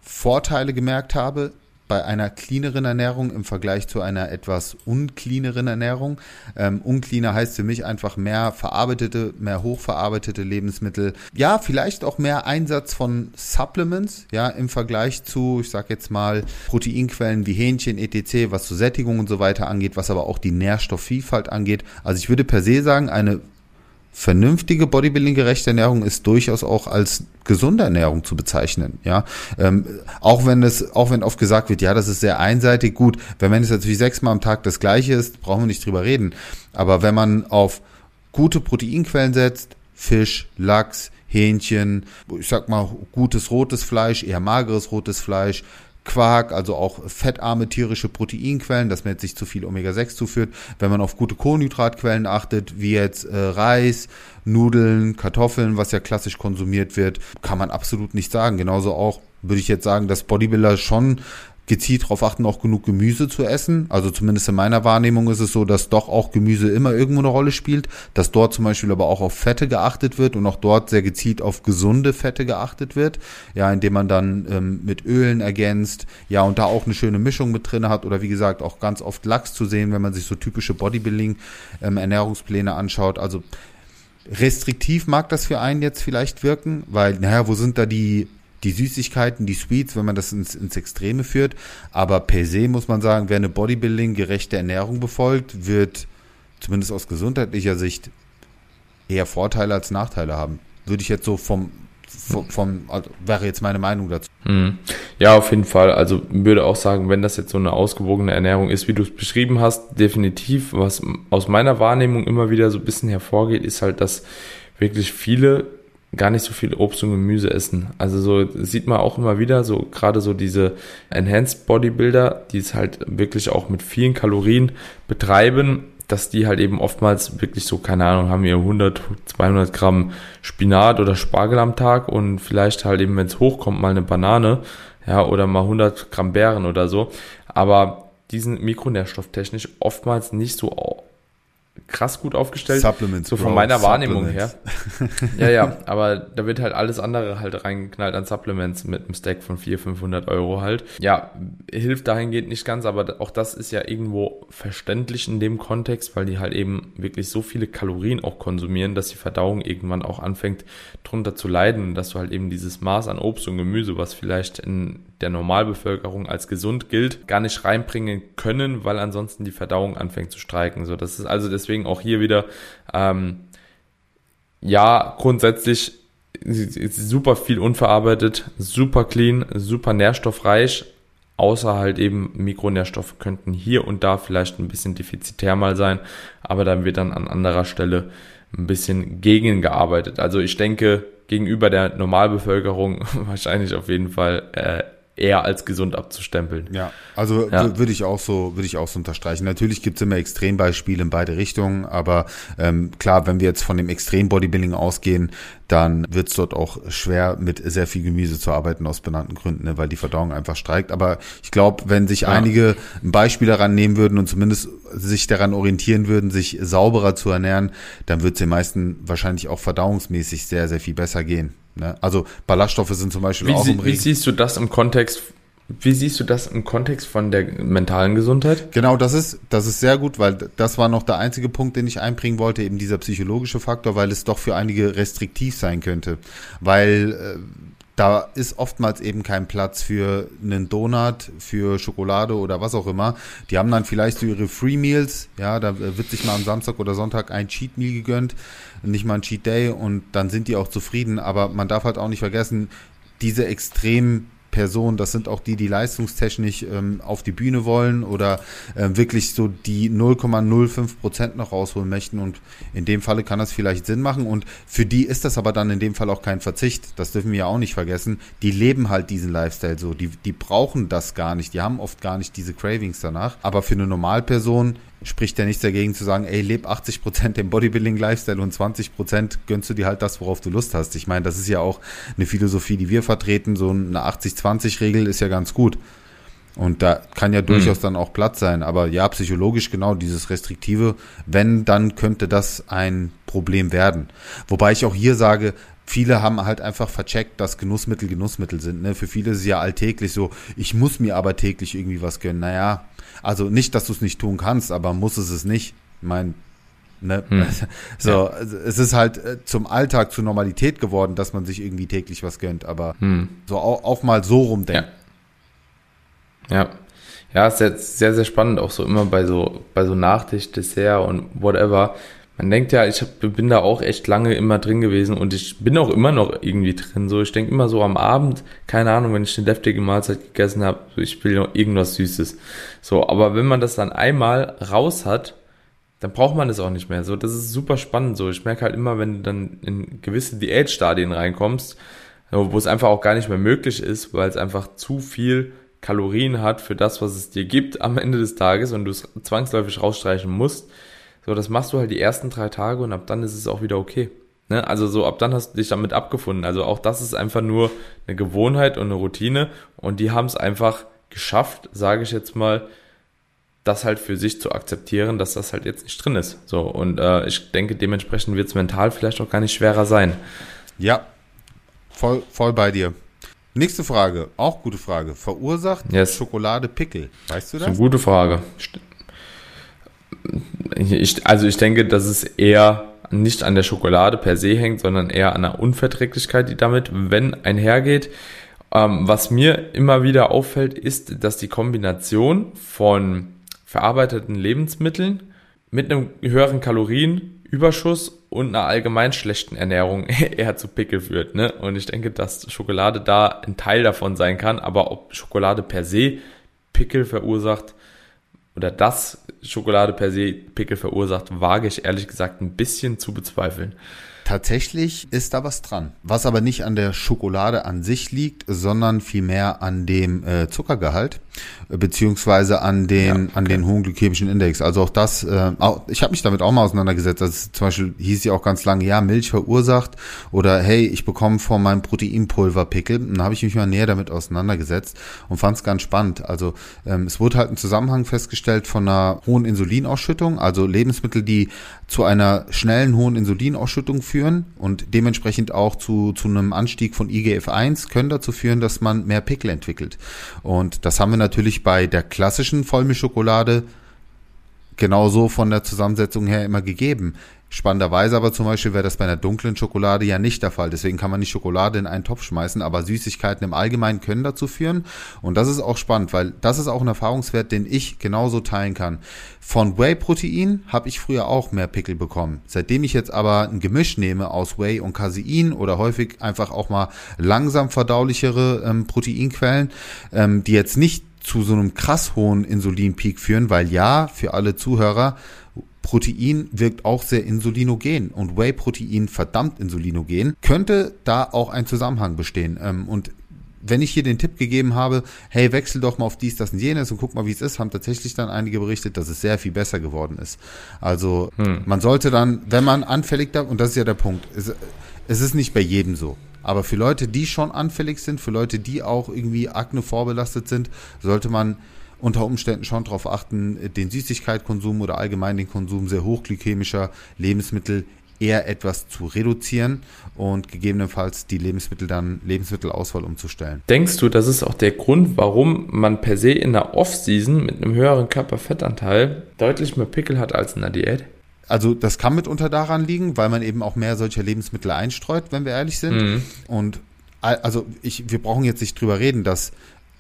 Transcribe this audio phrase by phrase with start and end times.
[0.02, 1.54] Vorteile gemerkt habe
[1.90, 6.22] bei einer cleaneren Ernährung im Vergleich zu einer etwas uncleaneren Ernährung.
[6.56, 11.14] Ähm, uncleaner heißt für mich einfach mehr verarbeitete, mehr hochverarbeitete Lebensmittel.
[11.34, 16.46] Ja, vielleicht auch mehr Einsatz von Supplements, ja, im Vergleich zu, ich sag jetzt mal,
[16.68, 20.52] Proteinquellen wie Hähnchen, etc., was zur Sättigung und so weiter angeht, was aber auch die
[20.52, 21.84] Nährstoffvielfalt angeht.
[22.04, 23.42] Also ich würde per se sagen, eine
[24.12, 29.00] vernünftige Bodybuilding-gerechte Ernährung ist durchaus auch als gesunde Ernährung zu bezeichnen.
[29.04, 29.26] Ja,
[29.58, 29.86] ähm,
[30.22, 32.96] auch wenn es, auch wenn oft gesagt wird, ja, das ist sehr einseitig.
[32.96, 36.04] Gut, wenn man jetzt natürlich sechsmal am Tag das Gleiche ist, brauchen wir nicht drüber
[36.04, 36.34] reden.
[36.74, 37.82] Aber wenn man auf
[38.32, 42.06] gute Proteinquellen setzt, Fisch, Lachs, Hähnchen,
[42.40, 45.64] ich sag mal gutes rotes Fleisch, eher mageres rotes Fleisch,
[46.10, 50.50] Quark, also auch fettarme tierische Proteinquellen, dass man jetzt nicht zu viel Omega-6 zuführt.
[50.80, 54.08] Wenn man auf gute Kohlenhydratquellen achtet, wie jetzt äh, Reis,
[54.44, 58.58] Nudeln, Kartoffeln, was ja klassisch konsumiert wird, kann man absolut nicht sagen.
[58.58, 61.22] Genauso auch würde ich jetzt sagen, dass Bodybuilder schon
[61.70, 63.86] gezielt darauf achten, auch genug Gemüse zu essen.
[63.90, 67.30] Also zumindest in meiner Wahrnehmung ist es so, dass doch auch Gemüse immer irgendwo eine
[67.30, 70.90] Rolle spielt, dass dort zum Beispiel aber auch auf Fette geachtet wird und auch dort
[70.90, 73.20] sehr gezielt auf gesunde Fette geachtet wird.
[73.54, 77.52] Ja, indem man dann ähm, mit Ölen ergänzt, ja, und da auch eine schöne Mischung
[77.52, 80.26] mit drin hat oder wie gesagt auch ganz oft Lachs zu sehen, wenn man sich
[80.26, 83.20] so typische Bodybuilding-Ernährungspläne ähm, anschaut.
[83.20, 83.44] Also
[84.32, 88.28] restriktiv mag das für einen jetzt vielleicht wirken, weil, naja, wo sind da die
[88.64, 91.56] die Süßigkeiten, die Sweets, wenn man das ins, ins Extreme führt.
[91.92, 96.08] Aber per se muss man sagen, wer eine Bodybuilding-gerechte Ernährung befolgt, wird
[96.60, 98.10] zumindest aus gesundheitlicher Sicht
[99.08, 100.60] eher Vorteile als Nachteile haben.
[100.86, 101.72] Würde ich jetzt so vom,
[102.08, 104.30] vom, vom also wäre jetzt meine Meinung dazu.
[104.46, 104.78] Mhm.
[105.20, 105.92] Ja, auf jeden Fall.
[105.92, 109.14] Also würde auch sagen, wenn das jetzt so eine ausgewogene Ernährung ist, wie du es
[109.14, 110.74] beschrieben hast, definitiv.
[110.74, 114.24] Was aus meiner Wahrnehmung immer wieder so ein bisschen hervorgeht, ist halt, dass
[114.78, 115.68] wirklich viele
[116.16, 117.92] gar nicht so viel Obst und Gemüse essen.
[117.98, 120.74] Also so sieht man auch immer wieder, so gerade so diese
[121.10, 124.72] Enhanced Bodybuilder, die es halt wirklich auch mit vielen Kalorien
[125.08, 130.12] betreiben, dass die halt eben oftmals wirklich so, keine Ahnung, haben ihr 100, 200 Gramm
[130.42, 134.62] Spinat oder Spargel am Tag und vielleicht halt eben, wenn es hochkommt, mal eine Banane,
[135.06, 137.12] ja, oder mal 100 Gramm Beeren oder so.
[137.48, 140.72] Aber diesen mikronährstofftechnisch oftmals nicht so
[141.88, 142.82] krass gut aufgestellt.
[142.82, 144.52] Supplements, so von Bro, meiner Wahrnehmung her.
[145.38, 149.44] ja, ja, aber da wird halt alles andere halt reingeknallt an Supplements mit einem Stack
[149.44, 150.84] von 400, 500 Euro halt.
[151.00, 151.32] Ja,
[151.72, 156.26] hilft dahingehend nicht ganz, aber auch das ist ja irgendwo verständlich in dem Kontext, weil
[156.26, 160.66] die halt eben wirklich so viele Kalorien auch konsumieren, dass die Verdauung irgendwann auch anfängt
[161.04, 164.60] drunter zu leiden dass du halt eben dieses Maß an Obst und Gemüse, was vielleicht
[164.60, 170.32] in der Normalbevölkerung als gesund gilt, gar nicht reinbringen können, weil ansonsten die Verdauung anfängt
[170.32, 170.86] zu streiken.
[170.86, 172.46] So, das ist also deswegen auch hier wieder,
[172.94, 173.42] ähm,
[174.62, 176.00] ja, grundsätzlich
[176.46, 180.86] super viel unverarbeitet, super clean, super nährstoffreich,
[181.38, 186.00] außer halt eben Mikronährstoffe könnten hier und da vielleicht ein bisschen defizitär mal sein,
[186.42, 188.12] aber dann wird dann an anderer Stelle
[188.58, 190.20] ein bisschen gegengearbeitet.
[190.20, 194.84] Also ich denke, gegenüber der Normalbevölkerung wahrscheinlich auf jeden Fall äh,
[195.20, 196.70] eher als gesund abzustempeln.
[196.72, 197.78] Ja, also ja.
[197.78, 199.44] würde ich auch so, würde ich auch so unterstreichen.
[199.44, 202.26] Natürlich gibt's immer Extrembeispiele in beide Richtungen, aber
[202.58, 205.32] ähm, klar, wenn wir jetzt von dem Extrem-Bodybuilding ausgehen,
[205.68, 209.78] dann wird's dort auch schwer, mit sehr viel Gemüse zu arbeiten aus benannten Gründen, ne,
[209.78, 210.92] weil die Verdauung einfach streikt.
[210.92, 212.30] Aber ich glaube, wenn sich ja.
[212.30, 217.30] einige ein Beispiel daran nehmen würden und zumindest sich daran orientieren würden, sich sauberer zu
[217.30, 217.72] ernähren,
[218.08, 221.54] dann wird's den meisten wahrscheinlich auch verdauungsmäßig sehr, sehr viel besser gehen.
[221.80, 221.96] Ne?
[222.02, 225.22] Also Ballaststoffe sind zum Beispiel wie auch sie, im Wie siehst du das im Kontext
[225.82, 228.72] wie siehst du das im Kontext von der mentalen Gesundheit?
[228.72, 231.86] Genau, das ist, das ist sehr gut, weil das war noch der einzige Punkt, den
[231.86, 236.18] ich einbringen wollte, eben dieser psychologische Faktor, weil es doch für einige restriktiv sein könnte.
[236.60, 237.69] Weil äh,
[238.00, 243.18] da ist oftmals eben kein Platz für einen Donut, für Schokolade oder was auch immer.
[243.50, 246.80] Die haben dann vielleicht so ihre Free Meals, ja, da wird sich mal am Samstag
[246.80, 248.36] oder Sonntag ein Cheat Meal gegönnt,
[248.84, 251.20] nicht mal ein Cheat Day und dann sind die auch zufrieden.
[251.20, 252.70] Aber man darf halt auch nicht vergessen,
[253.22, 258.40] diese extrem Personen, das sind auch die, die leistungstechnisch ähm, auf die Bühne wollen oder
[258.76, 262.20] äh, wirklich so die 0,05 Prozent noch rausholen möchten.
[262.20, 262.42] Und
[262.74, 264.26] in dem Falle kann das vielleicht Sinn machen.
[264.26, 267.00] Und für die ist das aber dann in dem Fall auch kein Verzicht.
[267.00, 268.20] Das dürfen wir ja auch nicht vergessen.
[268.42, 269.94] Die leben halt diesen Lifestyle so.
[269.94, 271.54] Die, die brauchen das gar nicht.
[271.54, 273.38] Die haben oft gar nicht diese Cravings danach.
[273.42, 277.50] Aber für eine Normalperson spricht ja nichts dagegen zu sagen, ey, leb 80 Prozent dem
[277.50, 280.96] Bodybuilding-Lifestyle und 20 Prozent gönnst du dir halt das, worauf du Lust hast.
[280.96, 281.80] Ich meine, das ist ja auch
[282.18, 283.56] eine Philosophie, die wir vertreten.
[283.56, 285.78] So eine 80-20-Regel ist ja ganz gut.
[286.56, 287.84] Und da kann ja durchaus mhm.
[287.84, 288.64] dann auch Platz sein.
[288.64, 294.10] Aber ja, psychologisch genau dieses Restriktive, wenn, dann könnte das ein Problem werden.
[294.48, 295.54] Wobei ich auch hier sage,
[295.90, 298.82] viele haben halt einfach vercheckt, dass Genussmittel Genussmittel sind.
[298.82, 298.94] Ne?
[298.94, 302.40] Für viele ist es ja alltäglich so, ich muss mir aber täglich irgendwie was gönnen.
[302.40, 302.86] Naja,
[303.24, 305.74] also nicht, dass du es nicht tun kannst, aber muss es es nicht.
[306.02, 306.36] Ich meine,
[307.02, 307.24] ne?
[307.28, 307.46] Hm.
[307.98, 312.22] So, es ist halt äh, zum Alltag, zur Normalität geworden, dass man sich irgendwie täglich
[312.22, 313.28] was gönnt, aber hm.
[313.48, 314.92] so auch, auch, mal so rumdenken.
[316.50, 316.64] Ja.
[316.64, 316.70] ja.
[317.32, 321.08] Ja, ist jetzt sehr, sehr spannend, auch so immer bei so, bei so Nachtisch, Dessert
[321.08, 321.96] und whatever
[322.40, 325.60] man denkt ja, ich hab, bin da auch echt lange immer drin gewesen und ich
[325.60, 327.10] bin auch immer noch irgendwie drin.
[327.10, 330.64] So, ich denke immer so am Abend, keine Ahnung, wenn ich eine deftige Mahlzeit gegessen
[330.64, 332.38] habe, ich will noch irgendwas Süßes.
[332.82, 335.36] So, aber wenn man das dann einmal raus hat,
[336.00, 337.04] dann braucht man es auch nicht mehr.
[337.04, 338.16] So, das ist super spannend.
[338.16, 341.76] So, ich merke halt immer, wenn du dann in gewisse Diätstadien reinkommst,
[342.32, 346.42] wo es einfach auch gar nicht mehr möglich ist, weil es einfach zu viel Kalorien
[346.42, 349.84] hat für das, was es dir gibt am Ende des Tages und du es zwangsläufig
[349.84, 350.70] rausstreichen musst
[351.26, 353.62] so, das machst du halt die ersten drei Tage und ab dann ist es auch
[353.62, 354.10] wieder okay.
[354.50, 354.68] Ne?
[354.68, 356.44] Also so, ab dann hast du dich damit abgefunden.
[356.44, 357.72] Also auch das ist einfach nur
[358.08, 362.68] eine Gewohnheit und eine Routine und die haben es einfach geschafft, sage ich jetzt mal,
[363.64, 366.40] das halt für sich zu akzeptieren, dass das halt jetzt nicht drin ist.
[366.48, 370.16] So, und äh, ich denke, dementsprechend wird es mental vielleicht auch gar nicht schwerer sein.
[370.78, 371.06] Ja,
[371.90, 372.94] voll, voll bei dir.
[373.54, 375.14] Nächste Frage, auch gute Frage.
[375.14, 376.16] Verursacht yes.
[376.16, 377.10] Schokolade Pickel?
[377.28, 377.68] Weißt du das?
[377.68, 378.42] Das ist eine gute Frage
[380.76, 385.10] ich, also ich denke, dass es eher nicht an der Schokolade per se hängt, sondern
[385.10, 388.10] eher an der Unverträglichkeit, die damit, wenn einhergeht.
[388.72, 393.28] Ähm, was mir immer wieder auffällt, ist, dass die Kombination von
[393.66, 395.24] verarbeiteten Lebensmitteln
[395.72, 400.06] mit einem höheren Kalorienüberschuss und einer allgemein schlechten Ernährung
[400.38, 401.34] eher zu Pickel führt.
[401.36, 401.52] Ne?
[401.52, 405.84] Und ich denke, dass Schokolade da ein Teil davon sein kann, aber ob Schokolade per
[405.84, 406.18] se
[406.74, 407.74] Pickel verursacht,
[408.56, 413.76] oder dass Schokolade per se Pickel verursacht, wage ich ehrlich gesagt ein bisschen zu bezweifeln.
[414.30, 415.92] Tatsächlich ist da was dran.
[416.04, 421.20] Was aber nicht an der Schokolade an sich liegt, sondern vielmehr an dem äh, Zuckergehalt.
[421.70, 423.32] beziehungsweise an den, ja, okay.
[423.36, 424.62] an den hohen glykämischen Index.
[424.62, 427.22] Also auch das, äh, auch, ich habe mich damit auch mal auseinandergesetzt.
[427.22, 429.92] Das zum Beispiel hieß ja auch ganz lange, ja, Milch verursacht
[430.32, 433.00] oder hey, ich bekomme von meinem Proteinpulver Pickel.
[433.00, 434.98] Dann habe ich mich mal näher damit auseinandergesetzt
[435.30, 436.26] und fand es ganz spannend.
[436.26, 436.54] Also
[436.86, 441.50] ähm, es wurde halt ein Zusammenhang festgestellt von einer hohen Insulinausschüttung, also Lebensmittel, die
[441.88, 444.19] zu einer schnellen hohen Insulinausschüttung führen
[444.58, 449.22] und dementsprechend auch zu, zu einem Anstieg von IGF-1 können dazu führen, dass man mehr
[449.22, 449.98] Pickel entwickelt.
[450.44, 453.64] Und das haben wir natürlich bei der klassischen Vollmilchschokolade
[454.78, 457.16] genauso von der Zusammensetzung her immer gegeben.
[457.52, 460.70] Spannenderweise aber zum Beispiel wäre das bei einer dunklen Schokolade ja nicht der Fall.
[460.70, 464.48] Deswegen kann man nicht Schokolade in einen Topf schmeißen, aber Süßigkeiten im Allgemeinen können dazu
[464.48, 464.86] führen.
[465.24, 468.76] Und das ist auch spannend, weil das ist auch ein Erfahrungswert, den ich genauso teilen
[468.76, 469.00] kann.
[469.40, 472.42] Von Whey-Protein habe ich früher auch mehr Pickel bekommen.
[472.46, 476.70] Seitdem ich jetzt aber ein Gemisch nehme aus Whey und Casein oder häufig einfach auch
[476.70, 479.72] mal langsam verdaulichere ähm, Proteinquellen,
[480.12, 484.56] ähm, die jetzt nicht zu so einem krass hohen Insulinpeak führen, weil ja, für alle
[484.56, 485.18] Zuhörer,
[485.82, 492.60] Protein wirkt auch sehr insulinogen und Whey-Protein verdammt insulinogen, könnte da auch ein Zusammenhang bestehen.
[492.62, 493.12] Ähm, und
[493.62, 496.60] wenn ich hier den Tipp gegeben habe, hey, wechsel doch mal auf dies, das und
[496.60, 499.38] jenes und guck mal, wie es ist, haben tatsächlich dann einige berichtet, dass es sehr
[499.38, 500.40] viel besser geworden ist.
[500.80, 501.64] Also hm.
[501.66, 504.54] man sollte dann, wenn man anfällig da, und das ist ja der Punkt, es,
[505.08, 506.18] es ist nicht bei jedem so.
[506.42, 510.70] Aber für Leute, die schon anfällig sind, für Leute, die auch irgendwie Akne vorbelastet sind,
[511.02, 511.58] sollte man
[512.02, 517.86] unter Umständen schon darauf achten, den Süßigkeitskonsum oder allgemein den Konsum sehr hochglykämischer Lebensmittel
[518.20, 519.82] eher etwas zu reduzieren
[520.16, 523.62] und gegebenenfalls die Lebensmittel dann Lebensmittelauswahl umzustellen.
[523.70, 527.64] Denkst du, das ist auch der Grund, warum man per se in der Off-Season mit
[527.64, 531.06] einem höheren Körperfettanteil deutlich mehr Pickel hat als in der Diät?
[531.48, 535.46] Also das kann mitunter daran liegen, weil man eben auch mehr solcher Lebensmittel einstreut, wenn
[535.46, 535.96] wir ehrlich sind.
[535.96, 536.22] Mhm.
[536.48, 536.80] Und
[537.22, 539.52] also ich, wir brauchen jetzt nicht drüber reden, dass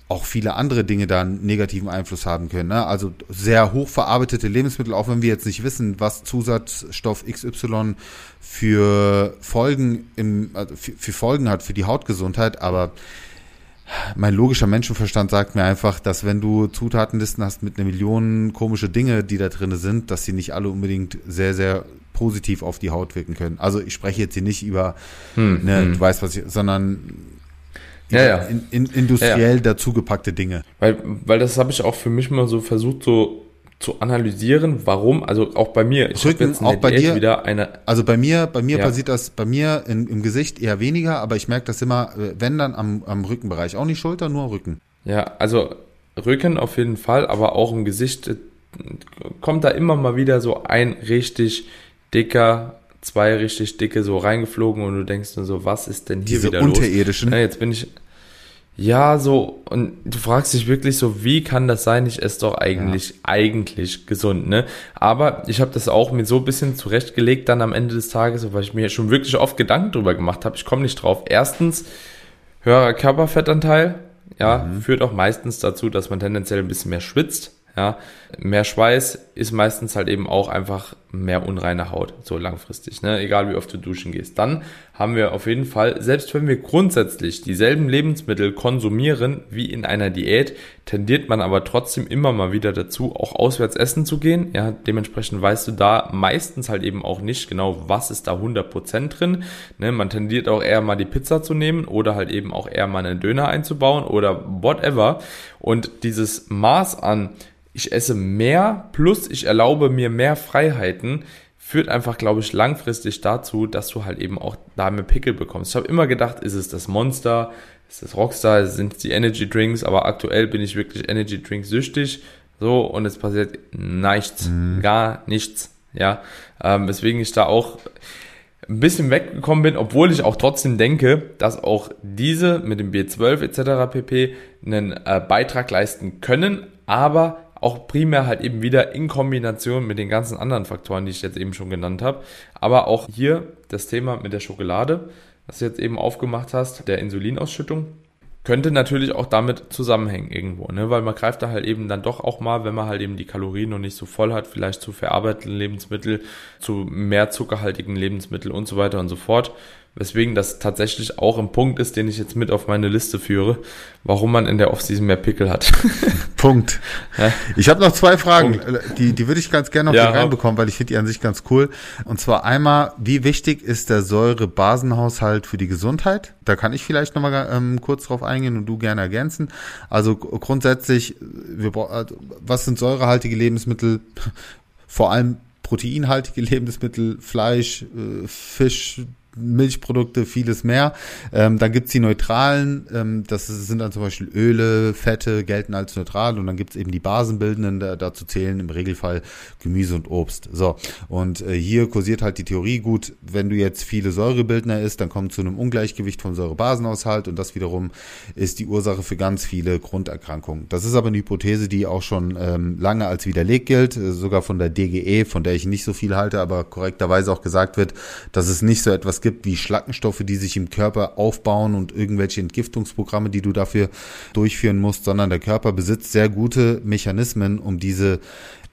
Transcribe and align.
auch 0.09 0.25
viele 0.25 0.55
andere 0.55 0.83
Dinge 0.83 1.05
da 1.05 1.21
einen 1.21 1.45
negativen 1.45 1.87
Einfluss 1.87 2.25
haben 2.25 2.49
können. 2.49 2.69
Ne? 2.69 2.85
Also 2.85 3.13
sehr 3.29 3.73
hochverarbeitete 3.73 4.47
Lebensmittel, 4.47 4.93
auch 4.93 5.07
wenn 5.07 5.21
wir 5.21 5.29
jetzt 5.29 5.45
nicht 5.45 5.63
wissen, 5.63 5.99
was 5.99 6.23
Zusatzstoff 6.23 7.23
XY 7.25 7.93
für 8.41 9.37
Folgen 9.39 10.09
im, 10.15 10.49
also 10.55 10.75
für, 10.75 10.93
für 10.93 11.13
Folgen 11.13 11.47
hat 11.47 11.61
für 11.61 11.75
die 11.75 11.85
Hautgesundheit, 11.85 12.59
aber 12.59 12.91
mein 14.15 14.33
logischer 14.33 14.67
Menschenverstand 14.67 15.29
sagt 15.29 15.53
mir 15.53 15.63
einfach, 15.63 15.99
dass 15.99 16.23
wenn 16.23 16.41
du 16.41 16.67
Zutatenlisten 16.67 17.43
hast 17.43 17.61
mit 17.61 17.77
einer 17.77 17.85
Million 17.85 18.51
komische 18.53 18.89
Dinge, 18.89 19.23
die 19.23 19.37
da 19.37 19.49
drin 19.49 19.75
sind, 19.77 20.09
dass 20.09 20.25
sie 20.25 20.33
nicht 20.33 20.53
alle 20.53 20.69
unbedingt 20.69 21.19
sehr, 21.27 21.53
sehr 21.53 21.85
positiv 22.13 22.63
auf 22.63 22.79
die 22.79 22.89
Haut 22.89 23.15
wirken 23.15 23.35
können. 23.35 23.59
Also 23.59 23.79
ich 23.79 23.93
spreche 23.93 24.21
jetzt 24.21 24.33
hier 24.33 24.43
nicht 24.43 24.63
über, 24.63 24.95
hm, 25.35 25.63
ne, 25.63 25.81
hm. 25.81 25.93
du 25.93 25.99
weißt 25.99 26.21
was 26.21 26.35
ich, 26.35 26.43
sondern 26.47 26.99
ja, 28.09 28.23
ja. 28.23 28.37
In, 28.43 28.67
in, 28.71 28.85
industriell 28.87 29.55
ja, 29.55 29.61
dazugepackte 29.61 30.33
Dinge. 30.33 30.63
Weil, 30.79 30.97
weil 31.25 31.39
das 31.39 31.57
habe 31.57 31.71
ich 31.71 31.83
auch 31.83 31.95
für 31.95 32.09
mich 32.09 32.31
mal 32.31 32.47
so 32.47 32.61
versucht, 32.61 33.03
so 33.03 33.45
zu 33.79 34.01
analysieren, 34.01 34.81
warum, 34.85 35.23
also 35.23 35.55
auch 35.55 35.69
bei 35.69 35.85
mir, 35.85 36.11
ich 36.11 36.25
habe 36.25 36.43
jetzt 36.43 36.61
auch 36.61 36.75
bei 36.75 36.91
Diät 36.91 37.01
dir 37.01 37.15
wieder 37.15 37.45
eine. 37.45 37.79
Also 37.85 38.03
bei 38.03 38.17
mir, 38.17 38.45
bei 38.45 38.61
mir 38.61 38.77
ja. 38.77 38.83
passiert 38.83 39.07
das, 39.07 39.29
bei 39.29 39.45
mir 39.45 39.83
in, 39.87 40.07
im 40.07 40.21
Gesicht 40.21 40.61
eher 40.61 40.81
weniger, 40.81 41.19
aber 41.19 41.37
ich 41.37 41.47
merke 41.47 41.67
das 41.67 41.81
immer, 41.81 42.11
äh, 42.17 42.33
wenn 42.37 42.57
dann 42.57 42.75
am, 42.75 43.03
am 43.05 43.23
Rückenbereich, 43.23 43.77
auch 43.77 43.85
nicht 43.85 43.99
Schulter, 43.99 44.27
nur 44.27 44.51
Rücken. 44.51 44.81
Ja, 45.05 45.23
also 45.39 45.75
Rücken 46.25 46.57
auf 46.57 46.77
jeden 46.77 46.97
Fall, 46.97 47.25
aber 47.25 47.55
auch 47.55 47.71
im 47.71 47.85
Gesicht 47.85 48.27
äh, 48.27 48.35
kommt 49.39 49.63
da 49.63 49.69
immer 49.69 49.95
mal 49.95 50.17
wieder 50.17 50.41
so 50.41 50.63
ein 50.63 50.97
richtig 51.07 51.65
dicker, 52.13 52.78
zwei 53.01 53.35
richtig 53.35 53.77
dicke 53.77 54.03
so 54.03 54.17
reingeflogen 54.17 54.83
und 54.83 54.95
du 54.95 55.03
denkst 55.03 55.35
nur 55.35 55.45
so, 55.45 55.65
was 55.65 55.87
ist 55.87 56.09
denn 56.09 56.19
hier 56.19 56.37
Diese 56.37 56.47
wieder 56.47 56.61
unterirdischen. 56.61 57.29
los? 57.29 57.35
Ja, 57.35 57.41
jetzt 57.41 57.59
bin 57.59 57.71
ich, 57.71 57.87
ja, 58.81 59.19
so, 59.19 59.61
und 59.69 59.97
du 60.05 60.17
fragst 60.17 60.53
dich 60.53 60.67
wirklich 60.67 60.97
so, 60.97 61.23
wie 61.23 61.43
kann 61.43 61.67
das 61.67 61.83
sein? 61.83 62.05
Ich 62.05 62.21
esse 62.21 62.39
doch 62.39 62.55
eigentlich, 62.55 63.09
ja. 63.09 63.15
eigentlich 63.23 64.07
gesund, 64.07 64.47
ne? 64.47 64.65
Aber 64.95 65.43
ich 65.47 65.59
habe 65.59 65.71
das 65.73 65.89
auch 65.89 66.13
mir 66.13 66.25
so 66.25 66.37
ein 66.37 66.45
bisschen 66.45 66.77
zurechtgelegt 66.77 67.49
dann 67.49 67.61
am 67.61 67.73
Ende 67.73 67.95
des 67.95 68.07
Tages, 68.07 68.53
weil 68.53 68.63
ich 68.63 68.73
mir 68.73 68.87
schon 68.87 69.09
wirklich 69.09 69.35
oft 69.35 69.57
Gedanken 69.57 69.91
drüber 69.91 70.15
gemacht 70.15 70.45
habe. 70.45 70.55
Ich 70.55 70.63
komme 70.63 70.83
nicht 70.83 70.95
drauf. 70.95 71.23
Erstens, 71.27 71.83
höherer 72.61 72.93
Körperfettanteil, 72.93 73.95
ja, 74.39 74.59
mhm. 74.59 74.81
führt 74.81 75.01
auch 75.01 75.11
meistens 75.11 75.59
dazu, 75.59 75.89
dass 75.89 76.09
man 76.09 76.21
tendenziell 76.21 76.59
ein 76.59 76.69
bisschen 76.69 76.91
mehr 76.91 77.01
schwitzt. 77.01 77.51
Ja, 77.75 77.97
mehr 78.37 78.63
Schweiß 78.63 79.31
ist 79.35 79.51
meistens 79.51 79.95
halt 79.95 80.07
eben 80.07 80.27
auch 80.27 80.49
einfach 80.49 80.95
mehr 81.11 81.47
unreine 81.47 81.89
Haut, 81.89 82.13
so 82.21 82.37
langfristig, 82.37 83.01
ne? 83.01 83.19
egal 83.19 83.49
wie 83.49 83.55
oft 83.55 83.73
du 83.73 83.77
duschen 83.77 84.11
gehst. 84.11 84.37
Dann 84.37 84.61
haben 84.93 85.15
wir 85.15 85.33
auf 85.33 85.47
jeden 85.47 85.65
Fall, 85.65 86.01
selbst 86.03 86.33
wenn 86.35 86.47
wir 86.47 86.57
grundsätzlich 86.57 87.41
dieselben 87.41 87.89
Lebensmittel 87.89 88.51
konsumieren 88.51 89.41
wie 89.49 89.65
in 89.65 89.85
einer 89.85 90.11
Diät, 90.11 90.55
tendiert 90.85 91.27
man 91.27 91.41
aber 91.41 91.63
trotzdem 91.63 92.05
immer 92.05 92.31
mal 92.31 92.51
wieder 92.51 92.73
dazu, 92.73 93.15
auch 93.15 93.33
auswärts 93.33 93.75
essen 93.75 94.05
zu 94.05 94.19
gehen. 94.19 94.51
Ja, 94.53 94.71
dementsprechend 94.71 95.41
weißt 95.41 95.67
du 95.67 95.71
da 95.71 96.09
meistens 96.13 96.69
halt 96.69 96.83
eben 96.83 97.03
auch 97.03 97.21
nicht 97.21 97.49
genau, 97.49 97.85
was 97.87 98.11
ist 98.11 98.27
da 98.27 98.35
100% 98.35 99.07
drin. 99.07 99.43
Ne? 99.79 99.91
Man 99.91 100.11
tendiert 100.11 100.47
auch 100.47 100.61
eher 100.61 100.81
mal 100.81 100.95
die 100.95 101.05
Pizza 101.05 101.41
zu 101.41 101.55
nehmen 101.55 101.85
oder 101.85 102.13
halt 102.13 102.29
eben 102.29 102.53
auch 102.53 102.67
eher 102.69 102.85
mal 102.85 103.03
einen 103.03 103.19
Döner 103.19 103.47
einzubauen 103.47 104.03
oder 104.03 104.45
whatever. 104.61 105.19
Und 105.59 106.03
dieses 106.03 106.49
Maß 106.49 107.01
an 107.01 107.31
ich 107.79 107.91
esse 107.93 108.13
mehr 108.13 108.89
plus 108.91 109.29
ich 109.29 109.45
erlaube 109.45 109.89
mir 109.89 110.09
mehr 110.09 110.35
Freiheiten, 110.35 111.23
führt 111.57 111.87
einfach, 111.87 112.17
glaube 112.17 112.41
ich, 112.41 112.51
langfristig 112.51 113.21
dazu, 113.21 113.67
dass 113.67 113.87
du 113.89 114.03
halt 114.03 114.19
eben 114.19 114.37
auch 114.37 114.57
da 114.75 114.91
mehr 114.91 115.03
Pickel 115.03 115.33
bekommst. 115.33 115.71
Ich 115.71 115.75
habe 115.75 115.87
immer 115.87 116.07
gedacht, 116.07 116.39
ist 116.41 116.55
es 116.55 116.67
das 116.67 116.87
Monster, 116.87 117.51
ist 117.87 118.03
es 118.03 118.17
Rockstar, 118.17 118.65
sind 118.65 118.93
es 118.93 118.99
die 118.99 119.11
Energy 119.11 119.49
Drinks, 119.49 119.83
aber 119.83 120.05
aktuell 120.05 120.47
bin 120.47 120.61
ich 120.61 120.75
wirklich 120.75 121.07
Energy 121.07 121.41
Drinks 121.41 121.69
süchtig. 121.69 122.23
So, 122.59 122.81
und 122.81 123.05
es 123.05 123.17
passiert 123.17 123.59
nichts, 123.71 124.49
mhm. 124.49 124.81
gar 124.81 125.23
nichts. 125.27 125.73
Ja, 125.93 126.21
ähm, 126.61 126.87
weswegen 126.87 127.21
ich 127.21 127.31
da 127.31 127.45
auch 127.45 127.79
ein 128.67 128.79
bisschen 128.79 129.09
weggekommen 129.09 129.63
bin, 129.63 129.77
obwohl 129.77 130.11
ich 130.11 130.21
auch 130.23 130.35
trotzdem 130.35 130.77
denke, 130.77 131.31
dass 131.37 131.63
auch 131.63 131.89
diese 132.03 132.59
mit 132.59 132.79
dem 132.79 132.91
B12 132.91 133.41
etc. 133.41 133.91
pp. 133.91 134.35
einen 134.65 134.91
äh, 134.91 135.21
Beitrag 135.25 135.71
leisten 135.71 136.21
können, 136.21 136.67
aber 136.85 137.48
auch 137.61 137.87
primär 137.87 138.25
halt 138.25 138.41
eben 138.41 138.61
wieder 138.61 138.93
in 138.95 139.07
Kombination 139.07 139.85
mit 139.85 139.99
den 139.99 140.09
ganzen 140.09 140.37
anderen 140.37 140.65
Faktoren, 140.65 141.05
die 141.05 141.11
ich 141.11 141.21
jetzt 141.21 141.37
eben 141.37 141.53
schon 141.53 141.69
genannt 141.69 142.01
habe. 142.01 142.23
Aber 142.53 142.87
auch 142.87 143.07
hier 143.13 143.53
das 143.67 143.87
Thema 143.87 144.17
mit 144.17 144.33
der 144.33 144.39
Schokolade, 144.39 145.09
was 145.47 145.59
du 145.59 145.65
jetzt 145.65 145.79
eben 145.79 145.97
aufgemacht 145.97 146.53
hast, 146.53 146.87
der 146.87 146.99
Insulinausschüttung, 146.99 147.87
könnte 148.43 148.71
natürlich 148.71 149.13
auch 149.13 149.25
damit 149.25 149.65
zusammenhängen 149.69 150.31
irgendwo, 150.31 150.71
ne? 150.71 150.89
weil 150.89 151.01
man 151.01 151.13
greift 151.13 151.41
da 151.41 151.49
halt 151.49 151.65
eben 151.65 151.87
dann 151.87 152.01
doch 152.01 152.21
auch 152.21 152.39
mal, 152.39 152.63
wenn 152.63 152.73
man 152.73 152.87
halt 152.87 153.01
eben 153.01 153.17
die 153.17 153.25
Kalorien 153.25 153.69
noch 153.69 153.79
nicht 153.79 153.95
so 153.95 154.05
voll 154.05 154.33
hat, 154.33 154.47
vielleicht 154.47 154.81
zu 154.81 154.91
verarbeiteten 154.91 155.51
Lebensmitteln, 155.51 156.21
zu 156.59 156.87
mehr 156.89 157.29
zuckerhaltigen 157.29 157.95
Lebensmitteln 157.95 158.53
und 158.53 158.67
so 158.67 158.77
weiter 158.77 158.99
und 158.99 159.09
so 159.09 159.17
fort. 159.17 159.51
Weswegen 159.95 160.35
das 160.35 160.59
tatsächlich 160.59 161.19
auch 161.19 161.37
ein 161.39 161.51
Punkt 161.51 161.79
ist, 161.79 161.97
den 161.97 162.07
ich 162.07 162.17
jetzt 162.17 162.35
mit 162.35 162.51
auf 162.51 162.67
meine 162.67 162.87
Liste 162.87 163.19
führe, 163.19 163.57
warum 164.03 164.31
man 164.31 164.45
in 164.45 164.57
der 164.57 164.71
Offseason 164.71 165.05
mehr 165.05 165.17
Pickel 165.17 165.49
hat. 165.49 165.71
Punkt. 166.37 166.79
Ja. 167.17 167.33
Ich 167.57 167.67
habe 167.69 167.81
noch 167.81 167.91
zwei 167.91 168.17
Fragen, 168.17 168.59
Punkt. 168.59 168.97
die, 168.97 169.13
die 169.13 169.27
würde 169.27 169.39
ich 169.39 169.51
ganz 169.51 169.71
gerne 169.71 169.89
noch 169.89 169.95
ja, 169.95 170.09
reinbekommen, 170.09 170.57
weil 170.57 170.69
ich 170.69 170.75
finde 170.75 170.93
die 170.93 170.97
an 170.97 171.07
sich 171.07 171.19
ganz 171.19 171.43
cool. 171.49 171.69
Und 172.05 172.19
zwar 172.21 172.45
einmal, 172.45 172.93
wie 172.97 173.23
wichtig 173.23 173.61
ist 173.61 173.89
der 173.89 174.03
Säurebasenhaushalt 174.03 175.47
für 175.47 175.57
die 175.57 175.67
Gesundheit? 175.67 176.33
Da 176.45 176.55
kann 176.55 176.71
ich 176.71 176.83
vielleicht 176.83 177.15
nochmal 177.15 177.49
ähm, 177.51 177.81
kurz 177.81 178.05
drauf 178.05 178.23
eingehen 178.23 178.57
und 178.57 178.67
du 178.67 178.77
gerne 178.77 179.01
ergänzen. 179.01 179.49
Also 179.89 180.15
grundsätzlich, 180.15 181.15
wir, 181.19 181.75
also, 181.75 182.15
was 182.39 182.63
sind 182.63 182.79
säurehaltige 182.79 183.35
Lebensmittel? 183.35 183.99
Vor 184.87 185.11
allem 185.11 185.37
proteinhaltige 185.69 186.41
Lebensmittel, 186.41 187.17
Fleisch, 187.19 187.83
äh, 187.83 188.27
Fisch, 188.27 189.01
Milchprodukte, 189.39 190.25
vieles 190.25 190.63
mehr. 190.63 190.93
Ähm, 191.31 191.57
dann 191.57 191.71
gibt's 191.71 191.91
die 191.91 191.99
neutralen, 191.99 192.87
ähm, 192.93 193.23
das 193.27 193.47
sind 193.47 193.79
dann 193.79 193.91
zum 193.91 194.01
Beispiel 194.01 194.29
Öle, 194.33 194.93
Fette, 194.93 195.43
gelten 195.43 195.73
als 195.73 195.95
neutral 195.95 196.37
und 196.39 196.47
dann 196.47 196.57
gibt's 196.57 196.75
eben 196.75 196.91
die 196.91 196.99
basenbildenden, 196.99 197.79
da, 197.79 197.95
dazu 197.95 198.25
zählen 198.25 198.59
im 198.59 198.69
Regelfall 198.69 199.21
Gemüse 199.61 199.95
und 199.95 200.09
Obst. 200.09 200.49
So, 200.51 200.75
und 201.07 201.41
äh, 201.41 201.53
hier 201.53 201.89
kursiert 201.89 202.21
halt 202.21 202.37
die 202.37 202.45
Theorie, 202.45 202.79
gut, 202.79 203.13
wenn 203.21 203.49
du 203.49 203.55
jetzt 203.55 203.83
viele 203.83 204.11
Säurebildner 204.11 204.81
isst, 204.81 205.01
dann 205.01 205.09
kommt 205.09 205.33
zu 205.33 205.41
einem 205.41 205.57
Ungleichgewicht 205.57 206.21
vom 206.21 206.35
Säurebasenhaushalt 206.35 207.27
und 207.27 207.37
das 207.37 207.55
wiederum 207.55 207.91
ist 208.35 208.59
die 208.59 208.65
Ursache 208.65 209.03
für 209.03 209.15
ganz 209.15 209.45
viele 209.45 209.79
Grunderkrankungen. 209.79 210.67
Das 210.69 210.85
ist 210.85 210.95
aber 210.95 211.07
eine 211.07 211.17
Hypothese, 211.17 211.67
die 211.67 211.85
auch 211.85 212.01
schon 212.01 212.37
ähm, 212.39 212.77
lange 212.79 213.07
als 213.07 213.25
widerlegt 213.25 213.67
gilt, 213.67 213.97
äh, 213.97 214.11
sogar 214.11 214.41
von 214.41 214.59
der 214.59 214.69
DGE, 214.69 215.25
von 215.25 215.43
der 215.43 215.53
ich 215.53 215.65
nicht 215.65 215.83
so 215.83 215.93
viel 215.93 216.15
halte, 216.15 216.39
aber 216.39 216.63
korrekterweise 216.63 217.31
auch 217.31 217.41
gesagt 217.41 217.77
wird, 217.77 217.93
dass 218.31 218.47
es 218.47 218.61
nicht 218.61 218.81
so 218.81 218.91
etwas 218.91 219.21
gibt 219.21 219.28
wie 219.43 219.57
Schlackenstoffe, 219.57 220.23
die 220.23 220.35
sich 220.35 220.57
im 220.57 220.69
Körper 220.69 221.17
aufbauen 221.17 221.75
und 221.75 221.91
irgendwelche 221.91 222.41
Entgiftungsprogramme, 222.41 223.29
die 223.29 223.41
du 223.41 223.51
dafür 223.51 223.89
durchführen 224.33 224.79
musst, 224.79 225.05
sondern 225.05 225.29
der 225.29 225.39
Körper 225.39 225.71
besitzt 225.71 226.11
sehr 226.11 226.29
gute 226.29 226.81
Mechanismen, 226.83 227.59
um 227.59 227.79
diese 227.79 228.19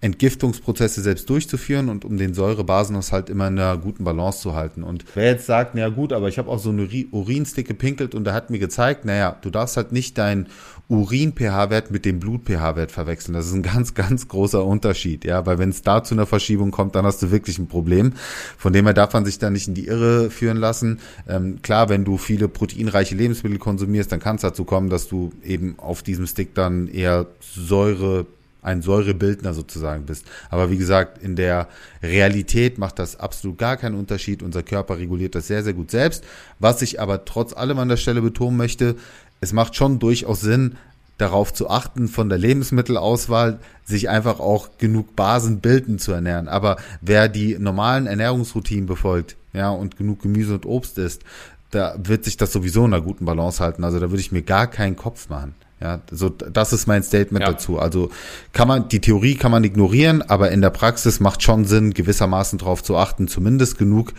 Entgiftungsprozesse 0.02 1.00
selbst 1.00 1.28
durchzuführen 1.30 1.88
und 1.88 2.04
um 2.04 2.18
den 2.18 2.34
Säurebasenhaushalt 2.34 3.30
immer 3.30 3.48
in 3.48 3.58
einer 3.58 3.78
guten 3.78 4.04
Balance 4.04 4.40
zu 4.40 4.54
halten. 4.54 4.82
Und 4.82 5.04
wer 5.14 5.32
jetzt 5.32 5.46
sagt, 5.46 5.74
naja 5.74 5.88
gut, 5.88 6.12
aber 6.12 6.28
ich 6.28 6.38
habe 6.38 6.50
auch 6.50 6.58
so 6.58 6.68
eine 6.68 6.86
Urinstick 7.10 7.66
gepinkelt 7.66 8.14
und 8.14 8.24
der 8.24 8.34
hat 8.34 8.50
mir 8.50 8.58
gezeigt, 8.58 9.06
naja, 9.06 9.36
du 9.40 9.50
darfst 9.50 9.76
halt 9.76 9.92
nicht 9.92 10.18
dein 10.18 10.48
Urin-pH-Wert 10.88 11.90
mit 11.90 12.04
dem 12.04 12.20
Blut-pH-Wert 12.20 12.92
verwechseln. 12.92 13.34
Das 13.34 13.46
ist 13.46 13.54
ein 13.54 13.62
ganz, 13.62 13.94
ganz 13.94 14.28
großer 14.28 14.64
Unterschied, 14.64 15.24
ja, 15.24 15.44
weil 15.44 15.58
wenn 15.58 15.70
es 15.70 15.82
da 15.82 16.04
zu 16.04 16.14
einer 16.14 16.26
Verschiebung 16.26 16.70
kommt, 16.70 16.94
dann 16.94 17.04
hast 17.04 17.22
du 17.22 17.30
wirklich 17.30 17.58
ein 17.58 17.66
Problem. 17.66 18.12
Von 18.56 18.72
dem 18.72 18.84
her 18.84 18.94
darf 18.94 19.12
man 19.12 19.24
sich 19.24 19.38
da 19.38 19.50
nicht 19.50 19.66
in 19.66 19.74
die 19.74 19.86
Irre 19.86 20.30
führen 20.30 20.58
lassen. 20.58 21.00
Ähm, 21.26 21.60
klar, 21.62 21.88
wenn 21.88 22.04
du 22.04 22.18
viele 22.18 22.48
proteinreiche 22.48 23.16
Lebensmittel 23.16 23.58
konsumierst, 23.58 24.12
dann 24.12 24.20
kann 24.20 24.36
es 24.36 24.42
dazu 24.42 24.64
kommen, 24.64 24.88
dass 24.88 25.08
du 25.08 25.32
eben 25.42 25.74
auf 25.78 26.02
diesem 26.02 26.26
Stick 26.26 26.54
dann 26.54 26.86
eher 26.86 27.26
Säure 27.40 28.26
ein 28.66 28.82
Säurebildner 28.82 29.54
sozusagen 29.54 30.04
bist. 30.06 30.26
Aber 30.50 30.70
wie 30.70 30.76
gesagt, 30.76 31.22
in 31.22 31.36
der 31.36 31.68
Realität 32.02 32.78
macht 32.78 32.98
das 32.98 33.18
absolut 33.18 33.58
gar 33.58 33.76
keinen 33.76 33.94
Unterschied. 33.94 34.42
Unser 34.42 34.62
Körper 34.62 34.98
reguliert 34.98 35.34
das 35.34 35.46
sehr, 35.46 35.62
sehr 35.62 35.72
gut 35.72 35.90
selbst. 35.90 36.24
Was 36.58 36.82
ich 36.82 37.00
aber 37.00 37.24
trotz 37.24 37.52
allem 37.52 37.78
an 37.78 37.88
der 37.88 37.96
Stelle 37.96 38.20
betonen 38.20 38.56
möchte, 38.56 38.96
es 39.40 39.52
macht 39.52 39.76
schon 39.76 39.98
durchaus 39.98 40.40
Sinn, 40.40 40.76
darauf 41.18 41.54
zu 41.54 41.70
achten, 41.70 42.08
von 42.08 42.28
der 42.28 42.38
Lebensmittelauswahl 42.38 43.58
sich 43.84 44.10
einfach 44.10 44.38
auch 44.40 44.76
genug 44.78 45.16
Basen 45.16 45.60
bilden 45.60 45.98
zu 45.98 46.12
ernähren. 46.12 46.48
Aber 46.48 46.76
wer 47.00 47.28
die 47.28 47.56
normalen 47.58 48.06
Ernährungsroutinen 48.06 48.86
befolgt, 48.86 49.36
ja, 49.52 49.70
und 49.70 49.96
genug 49.96 50.20
Gemüse 50.20 50.54
und 50.54 50.66
Obst 50.66 50.98
isst, 50.98 51.22
da 51.70 51.96
wird 52.02 52.24
sich 52.24 52.36
das 52.36 52.52
sowieso 52.52 52.84
in 52.84 52.92
einer 52.92 53.02
guten 53.02 53.24
Balance 53.24 53.62
halten. 53.62 53.84
Also 53.84 53.98
da 53.98 54.10
würde 54.10 54.20
ich 54.20 54.32
mir 54.32 54.42
gar 54.42 54.66
keinen 54.66 54.96
Kopf 54.96 55.28
machen. 55.28 55.54
Ja, 55.80 56.00
so 56.10 56.30
das 56.30 56.72
ist 56.72 56.86
mein 56.86 57.02
Statement 57.02 57.44
ja. 57.44 57.52
dazu. 57.52 57.78
Also 57.78 58.10
kann 58.52 58.66
man 58.66 58.88
die 58.88 59.00
Theorie 59.00 59.34
kann 59.34 59.50
man 59.50 59.62
ignorieren, 59.62 60.22
aber 60.22 60.50
in 60.50 60.62
der 60.62 60.70
Praxis 60.70 61.20
macht 61.20 61.42
schon 61.42 61.66
Sinn, 61.66 61.92
gewissermaßen 61.92 62.58
darauf 62.58 62.82
zu 62.82 62.96
achten, 62.96 63.28
zumindest 63.28 63.76
genug 63.76 64.14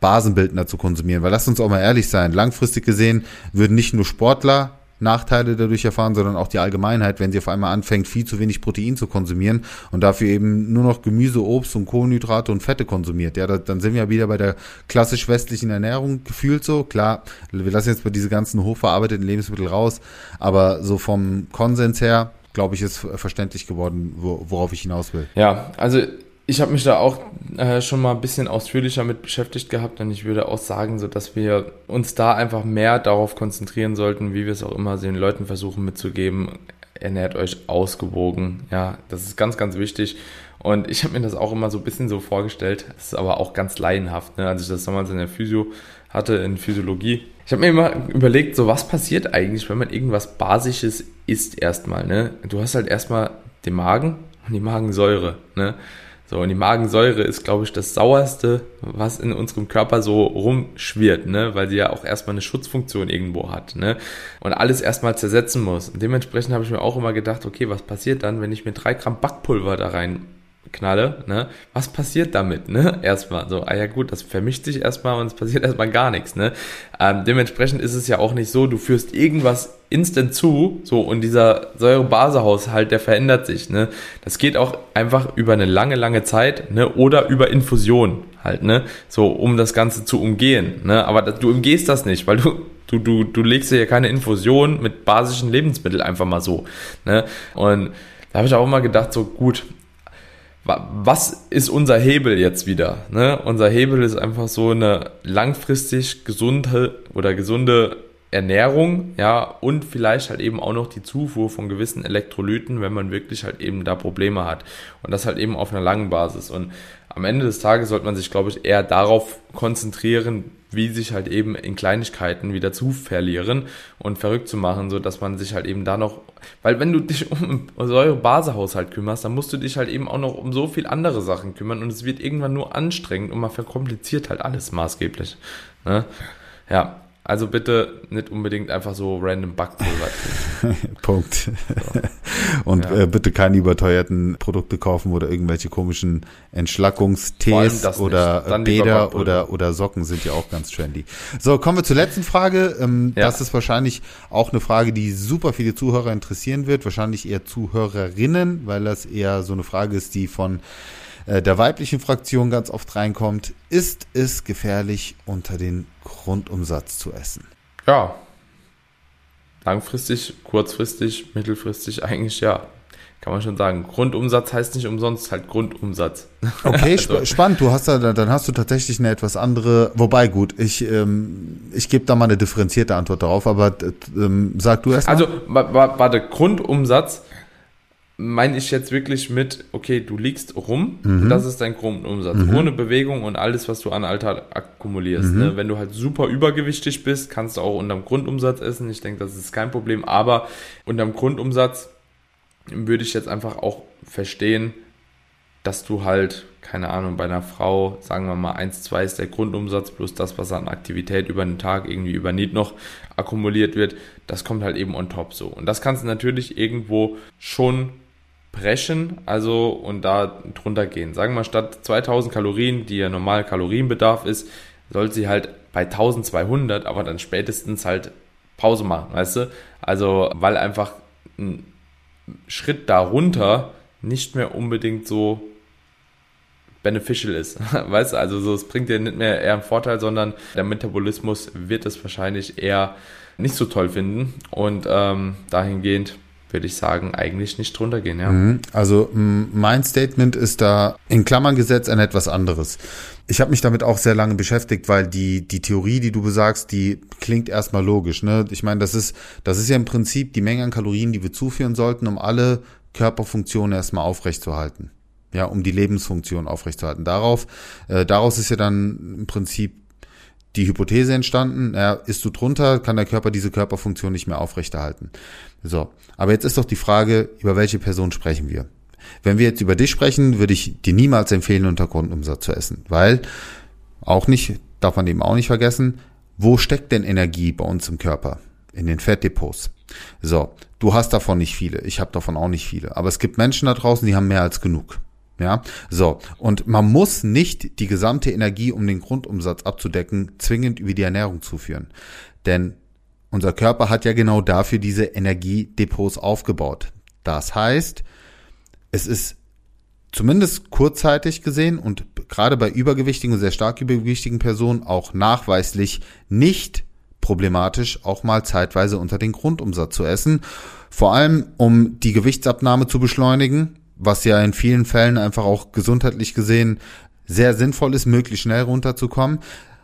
Basenbildner 0.00 0.66
zu 0.66 0.76
konsumieren. 0.76 1.22
Weil 1.22 1.30
lasst 1.30 1.48
uns 1.48 1.60
auch 1.60 1.70
mal 1.70 1.80
ehrlich 1.80 2.08
sein, 2.08 2.32
langfristig 2.32 2.84
gesehen 2.84 3.24
würden 3.52 3.74
nicht 3.74 3.94
nur 3.94 4.04
Sportler 4.04 4.77
Nachteile 5.00 5.56
dadurch 5.56 5.84
erfahren, 5.84 6.14
sondern 6.14 6.36
auch 6.36 6.48
die 6.48 6.58
Allgemeinheit, 6.58 7.20
wenn 7.20 7.32
sie 7.32 7.38
auf 7.38 7.48
einmal 7.48 7.72
anfängt, 7.72 8.08
viel 8.08 8.24
zu 8.24 8.38
wenig 8.38 8.60
Protein 8.60 8.96
zu 8.96 9.06
konsumieren 9.06 9.64
und 9.90 10.00
dafür 10.00 10.28
eben 10.28 10.72
nur 10.72 10.84
noch 10.84 11.02
Gemüse, 11.02 11.44
Obst 11.44 11.76
und 11.76 11.86
Kohlenhydrate 11.86 12.52
und 12.52 12.62
Fette 12.62 12.84
konsumiert. 12.84 13.36
Ja, 13.36 13.46
dann 13.46 13.80
sind 13.80 13.94
wir 13.94 14.02
ja 14.02 14.08
wieder 14.10 14.26
bei 14.26 14.36
der 14.36 14.56
klassisch 14.88 15.28
westlichen 15.28 15.70
Ernährung 15.70 16.24
gefühlt 16.24 16.64
so. 16.64 16.84
Klar, 16.84 17.22
wir 17.52 17.70
lassen 17.70 17.90
jetzt 17.90 18.04
bei 18.04 18.10
diese 18.10 18.28
ganzen 18.28 18.62
hochverarbeiteten 18.62 19.26
Lebensmittel 19.26 19.66
raus, 19.66 20.00
aber 20.38 20.82
so 20.82 20.98
vom 20.98 21.46
Konsens 21.52 22.00
her, 22.00 22.32
glaube 22.52 22.74
ich, 22.74 22.82
ist 22.82 22.98
verständlich 22.98 23.66
geworden, 23.66 24.14
worauf 24.16 24.72
ich 24.72 24.82
hinaus 24.82 25.14
will. 25.14 25.28
Ja, 25.34 25.72
also 25.76 26.00
ich 26.50 26.62
habe 26.62 26.72
mich 26.72 26.82
da 26.82 26.96
auch 26.96 27.20
äh, 27.58 27.82
schon 27.82 28.00
mal 28.00 28.12
ein 28.12 28.22
bisschen 28.22 28.48
ausführlicher 28.48 29.04
mit 29.04 29.20
beschäftigt 29.20 29.68
gehabt 29.68 30.00
und 30.00 30.10
ich 30.10 30.24
würde 30.24 30.48
auch 30.48 30.56
sagen, 30.56 30.98
so 30.98 31.06
dass 31.06 31.36
wir 31.36 31.72
uns 31.86 32.14
da 32.14 32.34
einfach 32.34 32.64
mehr 32.64 32.98
darauf 32.98 33.36
konzentrieren 33.36 33.96
sollten, 33.96 34.32
wie 34.32 34.46
wir 34.46 34.52
es 34.52 34.62
auch 34.62 34.72
immer 34.72 34.96
den 34.96 35.14
Leuten 35.14 35.44
versuchen 35.44 35.84
mitzugeben. 35.84 36.58
Ernährt 36.94 37.36
euch 37.36 37.68
ausgewogen. 37.68 38.66
Ja, 38.70 38.96
das 39.10 39.24
ist 39.24 39.36
ganz, 39.36 39.58
ganz 39.58 39.76
wichtig. 39.76 40.16
Und 40.58 40.90
ich 40.90 41.04
habe 41.04 41.12
mir 41.12 41.20
das 41.20 41.34
auch 41.34 41.52
immer 41.52 41.70
so 41.70 41.78
ein 41.78 41.84
bisschen 41.84 42.08
so 42.08 42.18
vorgestellt. 42.18 42.86
Das 42.96 43.08
ist 43.08 43.14
aber 43.14 43.38
auch 43.38 43.52
ganz 43.52 43.78
laienhaft, 43.78 44.38
ne? 44.38 44.48
als 44.48 44.62
ich 44.62 44.68
das 44.68 44.84
damals 44.84 45.10
in 45.10 45.18
der 45.18 45.28
Physio 45.28 45.66
hatte, 46.08 46.36
in 46.36 46.56
Physiologie. 46.56 47.26
Ich 47.44 47.52
habe 47.52 47.60
mir 47.60 47.68
immer 47.68 48.08
überlegt, 48.08 48.56
so 48.56 48.66
was 48.66 48.88
passiert 48.88 49.34
eigentlich, 49.34 49.68
wenn 49.68 49.78
man 49.78 49.90
irgendwas 49.90 50.38
Basisches 50.38 51.04
isst 51.26 51.60
erstmal. 51.60 52.06
Ne? 52.06 52.30
Du 52.48 52.58
hast 52.58 52.74
halt 52.74 52.88
erstmal 52.88 53.32
den 53.66 53.74
Magen 53.74 54.16
und 54.46 54.54
die 54.54 54.60
Magensäure. 54.60 55.36
Ne? 55.54 55.74
So, 56.30 56.40
und 56.40 56.50
die 56.50 56.54
Magensäure 56.54 57.22
ist, 57.22 57.42
glaube 57.42 57.64
ich, 57.64 57.72
das 57.72 57.94
sauerste, 57.94 58.60
was 58.82 59.18
in 59.18 59.32
unserem 59.32 59.66
Körper 59.66 60.02
so 60.02 60.24
rumschwirrt, 60.24 61.26
ne? 61.26 61.54
weil 61.54 61.70
sie 61.70 61.76
ja 61.76 61.90
auch 61.90 62.04
erstmal 62.04 62.34
eine 62.34 62.42
Schutzfunktion 62.42 63.08
irgendwo 63.08 63.50
hat, 63.50 63.76
ne? 63.76 63.96
Und 64.40 64.52
alles 64.52 64.82
erstmal 64.82 65.16
zersetzen 65.16 65.62
muss. 65.62 65.88
Und 65.88 66.02
dementsprechend 66.02 66.52
habe 66.52 66.64
ich 66.64 66.70
mir 66.70 66.82
auch 66.82 66.98
immer 66.98 67.14
gedacht, 67.14 67.46
okay, 67.46 67.70
was 67.70 67.80
passiert 67.80 68.24
dann, 68.24 68.42
wenn 68.42 68.52
ich 68.52 68.66
mir 68.66 68.72
drei 68.72 68.92
Gramm 68.92 69.20
Backpulver 69.20 69.78
da 69.78 69.88
rein 69.88 70.26
knalle, 70.72 71.24
ne? 71.26 71.48
Was 71.72 71.88
passiert 71.88 72.34
damit, 72.34 72.68
ne? 72.68 72.98
Erstmal 73.02 73.48
so, 73.48 73.62
ah 73.62 73.74
ja 73.74 73.86
gut, 73.86 74.12
das 74.12 74.22
vermischt 74.22 74.64
sich 74.64 74.82
erstmal 74.82 75.20
und 75.20 75.26
es 75.26 75.34
passiert 75.34 75.64
erstmal 75.64 75.90
gar 75.90 76.10
nichts, 76.10 76.36
ne? 76.36 76.52
Ähm, 77.00 77.24
dementsprechend 77.24 77.80
ist 77.80 77.94
es 77.94 78.08
ja 78.08 78.18
auch 78.18 78.34
nicht 78.34 78.50
so, 78.50 78.66
du 78.66 78.76
führst 78.76 79.14
irgendwas 79.14 79.78
instant 79.90 80.34
zu, 80.34 80.80
so 80.84 81.00
und 81.00 81.22
dieser 81.22 81.68
Säurebasehaushalt, 81.76 82.90
der 82.90 83.00
verändert 83.00 83.46
sich, 83.46 83.70
ne? 83.70 83.88
Das 84.22 84.38
geht 84.38 84.56
auch 84.56 84.78
einfach 84.94 85.36
über 85.36 85.52
eine 85.52 85.64
lange, 85.64 85.94
lange 85.94 86.24
Zeit, 86.24 86.70
ne? 86.70 86.88
Oder 86.94 87.28
über 87.28 87.50
Infusion 87.50 88.24
halt, 88.44 88.62
ne? 88.62 88.84
So, 89.08 89.28
um 89.28 89.56
das 89.56 89.74
Ganze 89.74 90.04
zu 90.04 90.20
umgehen, 90.20 90.82
ne? 90.84 91.06
Aber 91.06 91.22
das, 91.22 91.38
du 91.38 91.50
umgehst 91.50 91.88
das 91.88 92.04
nicht, 92.04 92.26
weil 92.26 92.38
du 92.38 92.66
Du, 92.90 92.98
du, 92.98 93.22
du 93.22 93.42
legst 93.42 93.70
dir 93.70 93.80
ja 93.80 93.84
keine 93.84 94.08
Infusion 94.08 94.80
mit 94.80 95.04
basischen 95.04 95.52
Lebensmitteln 95.52 96.00
einfach 96.00 96.24
mal 96.24 96.40
so. 96.40 96.64
Ne? 97.04 97.26
Und 97.54 97.90
da 98.32 98.38
habe 98.38 98.48
ich 98.48 98.54
auch 98.54 98.64
immer 98.64 98.80
gedacht, 98.80 99.12
so 99.12 99.24
gut, 99.24 99.64
was 100.76 101.46
ist 101.48 101.70
unser 101.70 101.98
Hebel 101.98 102.38
jetzt 102.38 102.66
wieder? 102.66 102.98
Ne? 103.10 103.38
Unser 103.44 103.70
Hebel 103.70 104.02
ist 104.02 104.16
einfach 104.16 104.48
so 104.48 104.70
eine 104.70 105.12
langfristig 105.22 106.24
gesunde 106.24 106.98
oder 107.14 107.34
gesunde 107.34 107.96
Ernährung, 108.30 109.14
ja, 109.16 109.42
und 109.42 109.84
vielleicht 109.84 110.28
halt 110.28 110.40
eben 110.40 110.60
auch 110.60 110.74
noch 110.74 110.88
die 110.88 111.02
Zufuhr 111.02 111.48
von 111.48 111.68
gewissen 111.68 112.04
Elektrolyten, 112.04 112.80
wenn 112.82 112.92
man 112.92 113.10
wirklich 113.10 113.44
halt 113.44 113.60
eben 113.60 113.84
da 113.84 113.94
Probleme 113.94 114.44
hat. 114.44 114.64
Und 115.02 115.12
das 115.12 115.24
halt 115.24 115.38
eben 115.38 115.56
auf 115.56 115.72
einer 115.72 115.80
langen 115.80 116.10
Basis. 116.10 116.50
Und 116.50 116.72
am 117.08 117.24
Ende 117.24 117.46
des 117.46 117.60
Tages 117.60 117.88
sollte 117.88 118.04
man 118.04 118.16
sich, 118.16 118.30
glaube 118.30 118.50
ich, 118.50 118.64
eher 118.66 118.82
darauf 118.82 119.40
konzentrieren, 119.54 120.44
wie 120.70 120.88
sich 120.88 121.12
halt 121.12 121.28
eben 121.28 121.54
in 121.54 121.76
Kleinigkeiten 121.76 122.52
wieder 122.52 122.72
zu 122.72 122.90
verlieren 122.90 123.64
und 123.98 124.18
verrückt 124.18 124.48
zu 124.48 124.56
machen, 124.56 124.90
so 124.90 124.98
dass 124.98 125.20
man 125.20 125.38
sich 125.38 125.54
halt 125.54 125.66
eben 125.66 125.84
da 125.84 125.96
noch, 125.96 126.20
weil 126.62 126.78
wenn 126.78 126.92
du 126.92 127.00
dich 127.00 127.32
um 127.32 127.68
Säure-Basehaushalt 127.78 128.90
kümmerst, 128.90 129.24
dann 129.24 129.34
musst 129.34 129.52
du 129.52 129.56
dich 129.56 129.78
halt 129.78 129.88
eben 129.88 130.08
auch 130.08 130.18
noch 130.18 130.34
um 130.34 130.52
so 130.52 130.68
viel 130.68 130.86
andere 130.86 131.22
Sachen 131.22 131.54
kümmern 131.54 131.82
und 131.82 131.90
es 131.90 132.04
wird 132.04 132.20
irgendwann 132.20 132.52
nur 132.52 132.76
anstrengend 132.76 133.32
und 133.32 133.40
man 133.40 133.50
verkompliziert 133.50 134.28
halt 134.28 134.42
alles 134.42 134.72
maßgeblich. 134.72 135.38
Ne? 135.86 136.04
Ja, 136.68 137.00
also 137.28 137.46
bitte 137.46 138.00
nicht 138.08 138.30
unbedingt 138.30 138.70
einfach 138.70 138.94
so 138.94 139.18
random 139.18 139.54
Backpulver. 139.54 140.08
Punkt. 141.02 141.34
So. 141.34 142.00
Und 142.64 142.86
ja. 142.86 143.00
äh, 143.02 143.06
bitte 143.06 143.32
keine 143.32 143.58
überteuerten 143.58 144.36
Produkte 144.38 144.78
kaufen 144.78 145.12
oder 145.12 145.28
irgendwelche 145.28 145.68
komischen 145.68 146.24
Entschlackungstees 146.52 147.84
oder 148.00 148.58
Bäder 148.60 149.14
oder, 149.14 149.50
oder 149.52 149.74
Socken 149.74 150.04
sind 150.04 150.24
ja 150.24 150.32
auch 150.32 150.48
ganz 150.48 150.70
trendy. 150.70 151.04
So, 151.38 151.58
kommen 151.58 151.76
wir 151.76 151.84
zur 151.84 151.96
letzten 151.96 152.22
Frage. 152.22 152.74
Ähm, 152.80 153.12
ja. 153.14 153.26
Das 153.26 153.42
ist 153.42 153.52
wahrscheinlich 153.52 154.00
auch 154.30 154.52
eine 154.52 154.60
Frage, 154.60 154.94
die 154.94 155.12
super 155.12 155.52
viele 155.52 155.74
Zuhörer 155.74 156.12
interessieren 156.12 156.66
wird. 156.66 156.86
Wahrscheinlich 156.86 157.28
eher 157.28 157.44
Zuhörerinnen, 157.44 158.62
weil 158.64 158.84
das 158.84 159.04
eher 159.04 159.42
so 159.42 159.52
eine 159.52 159.64
Frage 159.64 159.98
ist, 159.98 160.14
die 160.14 160.28
von 160.28 160.60
äh, 161.28 161.42
der 161.42 161.58
weiblichen 161.58 162.00
Fraktion 162.00 162.50
ganz 162.50 162.70
oft 162.70 162.96
reinkommt. 162.96 163.52
Ist 163.68 164.06
es 164.14 164.44
gefährlich, 164.44 165.14
unter 165.26 165.58
den 165.58 165.86
Grundumsatz 166.02 166.98
zu 166.98 167.12
essen? 167.12 167.46
Ja. 167.86 168.14
Langfristig, 169.64 170.34
kurzfristig, 170.44 171.34
mittelfristig 171.34 172.02
eigentlich 172.04 172.40
ja 172.40 172.66
kann 173.20 173.32
man 173.32 173.42
schon 173.42 173.56
sagen. 173.56 173.84
Grundumsatz 173.86 174.52
heißt 174.52 174.76
nicht 174.76 174.86
umsonst 174.86 175.32
halt 175.32 175.48
Grundumsatz. 175.48 176.28
Okay, 176.64 176.92
also. 176.92 177.20
sp 177.20 177.26
spannend. 177.26 177.60
Du 177.60 177.70
hast 177.70 177.88
da, 177.88 177.98
dann 177.98 178.28
hast 178.28 178.46
du 178.46 178.52
tatsächlich 178.52 178.98
eine 179.00 179.10
etwas 179.10 179.36
andere. 179.36 179.90
Wobei 179.94 180.28
gut, 180.28 180.54
ich 180.58 180.88
ähm, 180.88 181.60
ich 181.72 181.88
gebe 181.88 182.04
da 182.04 182.14
mal 182.14 182.26
eine 182.26 182.36
differenzierte 182.36 182.94
Antwort 182.94 183.22
darauf. 183.22 183.46
Aber 183.46 183.74
ähm, 184.16 184.54
sag 184.58 184.84
du 184.84 184.92
erst. 184.92 185.08
Mal. 185.08 185.14
Also 185.14 185.28
warte, 185.48 186.20
Grundumsatz 186.28 187.22
meine 188.20 188.56
ich 188.56 188.72
jetzt 188.72 188.90
wirklich 188.90 189.30
mit, 189.30 189.64
okay, 189.70 190.00
du 190.00 190.18
liegst 190.18 190.56
rum, 190.56 190.98
mhm. 191.04 191.28
das 191.28 191.46
ist 191.46 191.60
dein 191.60 191.76
Grundumsatz, 191.76 192.36
mhm. 192.36 192.56
ohne 192.56 192.72
Bewegung 192.72 193.22
und 193.22 193.36
alles, 193.36 193.68
was 193.68 193.78
du 193.78 193.92
an 193.92 194.04
Alter 194.04 194.46
akkumulierst. 194.50 195.32
Mhm. 195.32 195.38
Ne? 195.38 195.56
Wenn 195.56 195.68
du 195.68 195.78
halt 195.78 195.94
super 195.94 196.26
übergewichtig 196.26 197.04
bist, 197.04 197.30
kannst 197.30 197.56
du 197.56 197.60
auch 197.60 197.78
unterm 197.78 198.04
Grundumsatz 198.04 198.60
essen. 198.60 198.90
Ich 198.90 199.00
denke, 199.00 199.20
das 199.20 199.36
ist 199.36 199.52
kein 199.52 199.70
Problem. 199.70 200.04
Aber 200.04 200.48
unterm 200.84 201.12
Grundumsatz 201.12 201.90
würde 202.66 203.04
ich 203.04 203.14
jetzt 203.14 203.28
einfach 203.28 203.56
auch 203.58 203.82
verstehen, 204.02 204.74
dass 205.62 205.84
du 205.84 206.02
halt, 206.02 206.44
keine 206.60 206.90
Ahnung, 206.90 207.16
bei 207.16 207.24
einer 207.24 207.42
Frau, 207.42 207.98
sagen 208.00 208.26
wir 208.26 208.34
mal 208.34 208.52
1, 208.52 208.82
2 208.82 209.04
ist 209.04 209.18
der 209.20 209.28
Grundumsatz 209.28 209.92
plus 209.92 210.14
das, 210.14 210.36
was 210.38 210.50
an 210.50 210.66
Aktivität 210.66 211.28
über 211.28 211.44
den 211.44 211.58
Tag 211.58 211.88
irgendwie 211.88 212.12
über 212.12 212.32
Need 212.32 212.52
noch 212.52 212.74
akkumuliert 213.14 213.76
wird, 213.76 213.94
das 214.26 214.42
kommt 214.42 214.64
halt 214.64 214.76
eben 214.76 214.96
on 214.96 215.08
top 215.08 215.34
so. 215.34 215.46
Und 215.46 215.66
das 215.66 215.80
kannst 215.80 216.02
du 216.02 216.06
natürlich 216.08 216.58
irgendwo 216.58 217.16
schon 217.38 217.90
brechen, 218.52 219.18
also 219.26 219.68
und 219.68 220.02
da 220.02 220.42
drunter 220.54 220.86
gehen. 220.86 221.14
Sagen 221.14 221.34
wir 221.34 221.44
statt 221.44 221.84
2000 221.84 222.32
Kalorien, 222.32 222.86
die 222.86 222.98
ja 222.98 223.08
normal 223.08 223.44
Kalorienbedarf 223.44 224.24
ist, 224.24 224.48
soll 224.90 225.12
sie 225.12 225.28
halt 225.28 225.50
bei 225.72 225.82
1200, 225.82 226.86
aber 226.86 227.04
dann 227.04 227.18
spätestens 227.18 227.84
halt 227.84 228.10
Pause 228.56 228.84
machen, 228.84 229.12
weißt 229.12 229.36
du? 229.36 229.50
Also, 229.80 230.30
weil 230.34 230.56
einfach 230.56 230.92
ein 231.38 231.64
Schritt 232.46 232.88
darunter 232.88 233.72
nicht 234.02 234.34
mehr 234.34 234.54
unbedingt 234.54 235.06
so 235.06 235.40
beneficial 236.82 237.34
ist. 237.34 237.58
Weißt 237.90 238.12
du, 238.12 238.16
also 238.16 238.40
so, 238.40 238.54
es 238.54 238.66
bringt 238.66 238.88
dir 238.88 238.98
nicht 238.98 239.16
mehr 239.16 239.40
eher 239.40 239.54
einen 239.54 239.62
Vorteil, 239.62 240.00
sondern 240.00 240.34
der 240.54 240.64
Metabolismus 240.64 241.50
wird 241.54 241.86
es 241.86 242.02
wahrscheinlich 242.02 242.62
eher 242.62 242.94
nicht 243.36 243.54
so 243.54 243.64
toll 243.64 243.88
finden. 243.88 244.34
Und 244.50 244.86
ähm, 244.88 245.36
dahingehend 245.50 246.16
würde 246.50 246.66
ich 246.66 246.76
sagen, 246.76 247.14
eigentlich 247.14 247.58
nicht 247.58 247.78
drunter 247.78 248.00
gehen, 248.00 248.20
ja. 248.20 248.30
Mhm. 248.30 248.60
Also 248.72 249.10
mein 249.12 249.84
Statement 249.84 250.36
ist 250.36 250.60
da 250.60 250.96
in 251.08 251.24
Klammern 251.24 251.56
gesetzt 251.56 251.88
ein 251.88 251.98
etwas 251.98 252.28
anderes. 252.28 252.78
Ich 253.26 253.40
habe 253.40 253.50
mich 253.50 253.60
damit 253.60 253.82
auch 253.82 253.98
sehr 253.98 254.14
lange 254.14 254.34
beschäftigt, 254.34 254.88
weil 254.88 255.06
die 255.06 255.46
die 255.46 255.60
Theorie, 255.60 256.00
die 256.00 256.12
du 256.12 256.22
besagst, 256.22 256.72
die 256.72 257.00
klingt 257.20 257.48
erstmal 257.48 257.84
logisch. 257.84 258.22
Ne? 258.22 258.46
Ich 258.50 258.62
meine, 258.62 258.80
das 258.80 258.94
ist 258.94 259.14
das 259.44 259.58
ist 259.58 259.68
ja 259.68 259.76
im 259.76 259.84
Prinzip 259.84 260.32
die 260.32 260.40
Menge 260.40 260.64
an 260.64 260.70
Kalorien, 260.70 261.12
die 261.12 261.22
wir 261.22 261.32
zuführen 261.32 261.74
sollten, 261.74 262.06
um 262.06 262.18
alle 262.18 262.62
Körperfunktionen 262.94 263.76
erstmal 263.76 264.04
aufrechtzuerhalten. 264.04 264.90
Ja, 265.34 265.44
um 265.44 265.62
die 265.62 265.72
Lebensfunktion 265.72 266.48
aufrechtzuerhalten. 266.48 267.04
Darauf, 267.04 267.46
äh, 267.88 268.06
daraus 268.06 268.38
ist 268.38 268.48
ja 268.48 268.56
dann 268.56 269.16
im 269.18 269.26
Prinzip 269.26 269.74
die 270.56 270.66
Hypothese 270.66 271.14
entstanden, 271.14 271.74
ja, 271.74 271.92
ist 271.92 272.24
du 272.24 272.30
drunter, 272.30 272.78
kann 272.80 272.96
der 272.96 273.04
Körper 273.04 273.30
diese 273.30 273.50
Körperfunktion 273.50 274.12
nicht 274.12 274.26
mehr 274.26 274.40
aufrechterhalten. 274.40 275.10
So, 275.62 275.90
aber 276.16 276.32
jetzt 276.32 276.44
ist 276.44 276.58
doch 276.58 276.64
die 276.64 276.76
Frage, 276.76 277.28
über 277.38 277.56
welche 277.56 277.78
Person 277.78 278.12
sprechen 278.12 278.48
wir? 278.48 278.66
Wenn 279.22 279.38
wir 279.38 279.46
jetzt 279.46 279.60
über 279.60 279.76
dich 279.76 279.90
sprechen, 279.90 280.38
würde 280.38 280.52
ich 280.52 280.80
dir 280.82 280.92
niemals 280.92 281.32
empfehlen, 281.32 281.66
unter 281.66 281.86
Grundumsatz 281.86 282.44
zu 282.44 282.52
essen, 282.52 282.84
weil 282.88 283.22
auch 284.00 284.26
nicht, 284.26 284.60
darf 284.80 284.96
man 284.96 285.06
eben 285.06 285.22
auch 285.22 285.34
nicht 285.34 285.46
vergessen, 285.46 286.00
wo 286.36 286.56
steckt 286.56 286.92
denn 286.92 287.04
Energie 287.04 287.52
bei 287.52 287.64
uns 287.64 287.88
im 287.88 287.98
Körper? 287.98 288.38
In 288.72 288.86
den 288.86 289.00
Fettdepots. 289.00 289.70
So, 290.22 290.54
du 290.78 290.94
hast 290.94 291.12
davon 291.12 291.38
nicht 291.38 291.56
viele, 291.56 291.80
ich 291.82 292.00
habe 292.00 292.12
davon 292.12 292.36
auch 292.36 292.48
nicht 292.48 292.66
viele, 292.66 292.96
aber 292.96 293.08
es 293.08 293.18
gibt 293.18 293.38
Menschen 293.38 293.66
da 293.66 293.74
draußen, 293.74 294.06
die 294.06 294.14
haben 294.14 294.28
mehr 294.28 294.42
als 294.42 294.60
genug. 294.60 295.00
Ja, 295.38 295.62
so. 295.88 296.18
Und 296.38 296.66
man 296.66 296.90
muss 296.90 297.22
nicht 297.22 297.78
die 297.78 297.86
gesamte 297.86 298.30
Energie, 298.30 298.72
um 298.72 298.86
den 298.86 299.00
Grundumsatz 299.00 299.62
abzudecken, 299.62 300.32
zwingend 300.38 300.80
über 300.80 300.94
die 300.94 301.02
Ernährung 301.02 301.42
zuführen. 301.42 301.88
Denn 302.44 302.74
unser 303.30 303.52
Körper 303.52 303.88
hat 303.88 304.04
ja 304.04 304.14
genau 304.14 304.40
dafür 304.40 304.78
diese 304.78 305.04
Energiedepots 305.04 306.18
aufgebaut. 306.18 306.92
Das 307.22 307.54
heißt, 307.54 308.02
es 308.90 309.06
ist 309.06 309.36
zumindest 310.12 310.70
kurzzeitig 310.70 311.42
gesehen 311.42 311.78
und 311.78 312.06
gerade 312.28 312.56
bei 312.56 312.70
übergewichtigen 312.70 313.34
und 313.34 313.40
sehr 313.40 313.50
stark 313.50 313.80
übergewichtigen 313.80 314.38
Personen 314.38 314.82
auch 314.82 315.12
nachweislich 315.14 316.00
nicht 316.28 316.84
problematisch, 317.20 318.04
auch 318.04 318.22
mal 318.22 318.44
zeitweise 318.44 318.98
unter 318.98 319.18
den 319.18 319.32
Grundumsatz 319.32 319.94
zu 319.94 320.04
essen. 320.04 320.40
Vor 320.88 321.14
allem, 321.14 321.48
um 321.58 322.00
die 322.00 322.14
Gewichtsabnahme 322.14 322.86
zu 322.86 322.98
beschleunigen, 322.98 323.78
was 323.98 324.24
ja 324.24 324.40
in 324.42 324.52
vielen 324.52 324.84
Fällen 324.84 325.18
einfach 325.18 325.44
auch 325.44 325.72
gesundheitlich 325.72 326.34
gesehen 326.34 326.78
sehr 327.26 327.54
sinnvoll 327.54 327.94
ist, 327.94 328.06
möglichst 328.06 328.44
schnell 328.44 328.62
runterzukommen. 328.62 329.40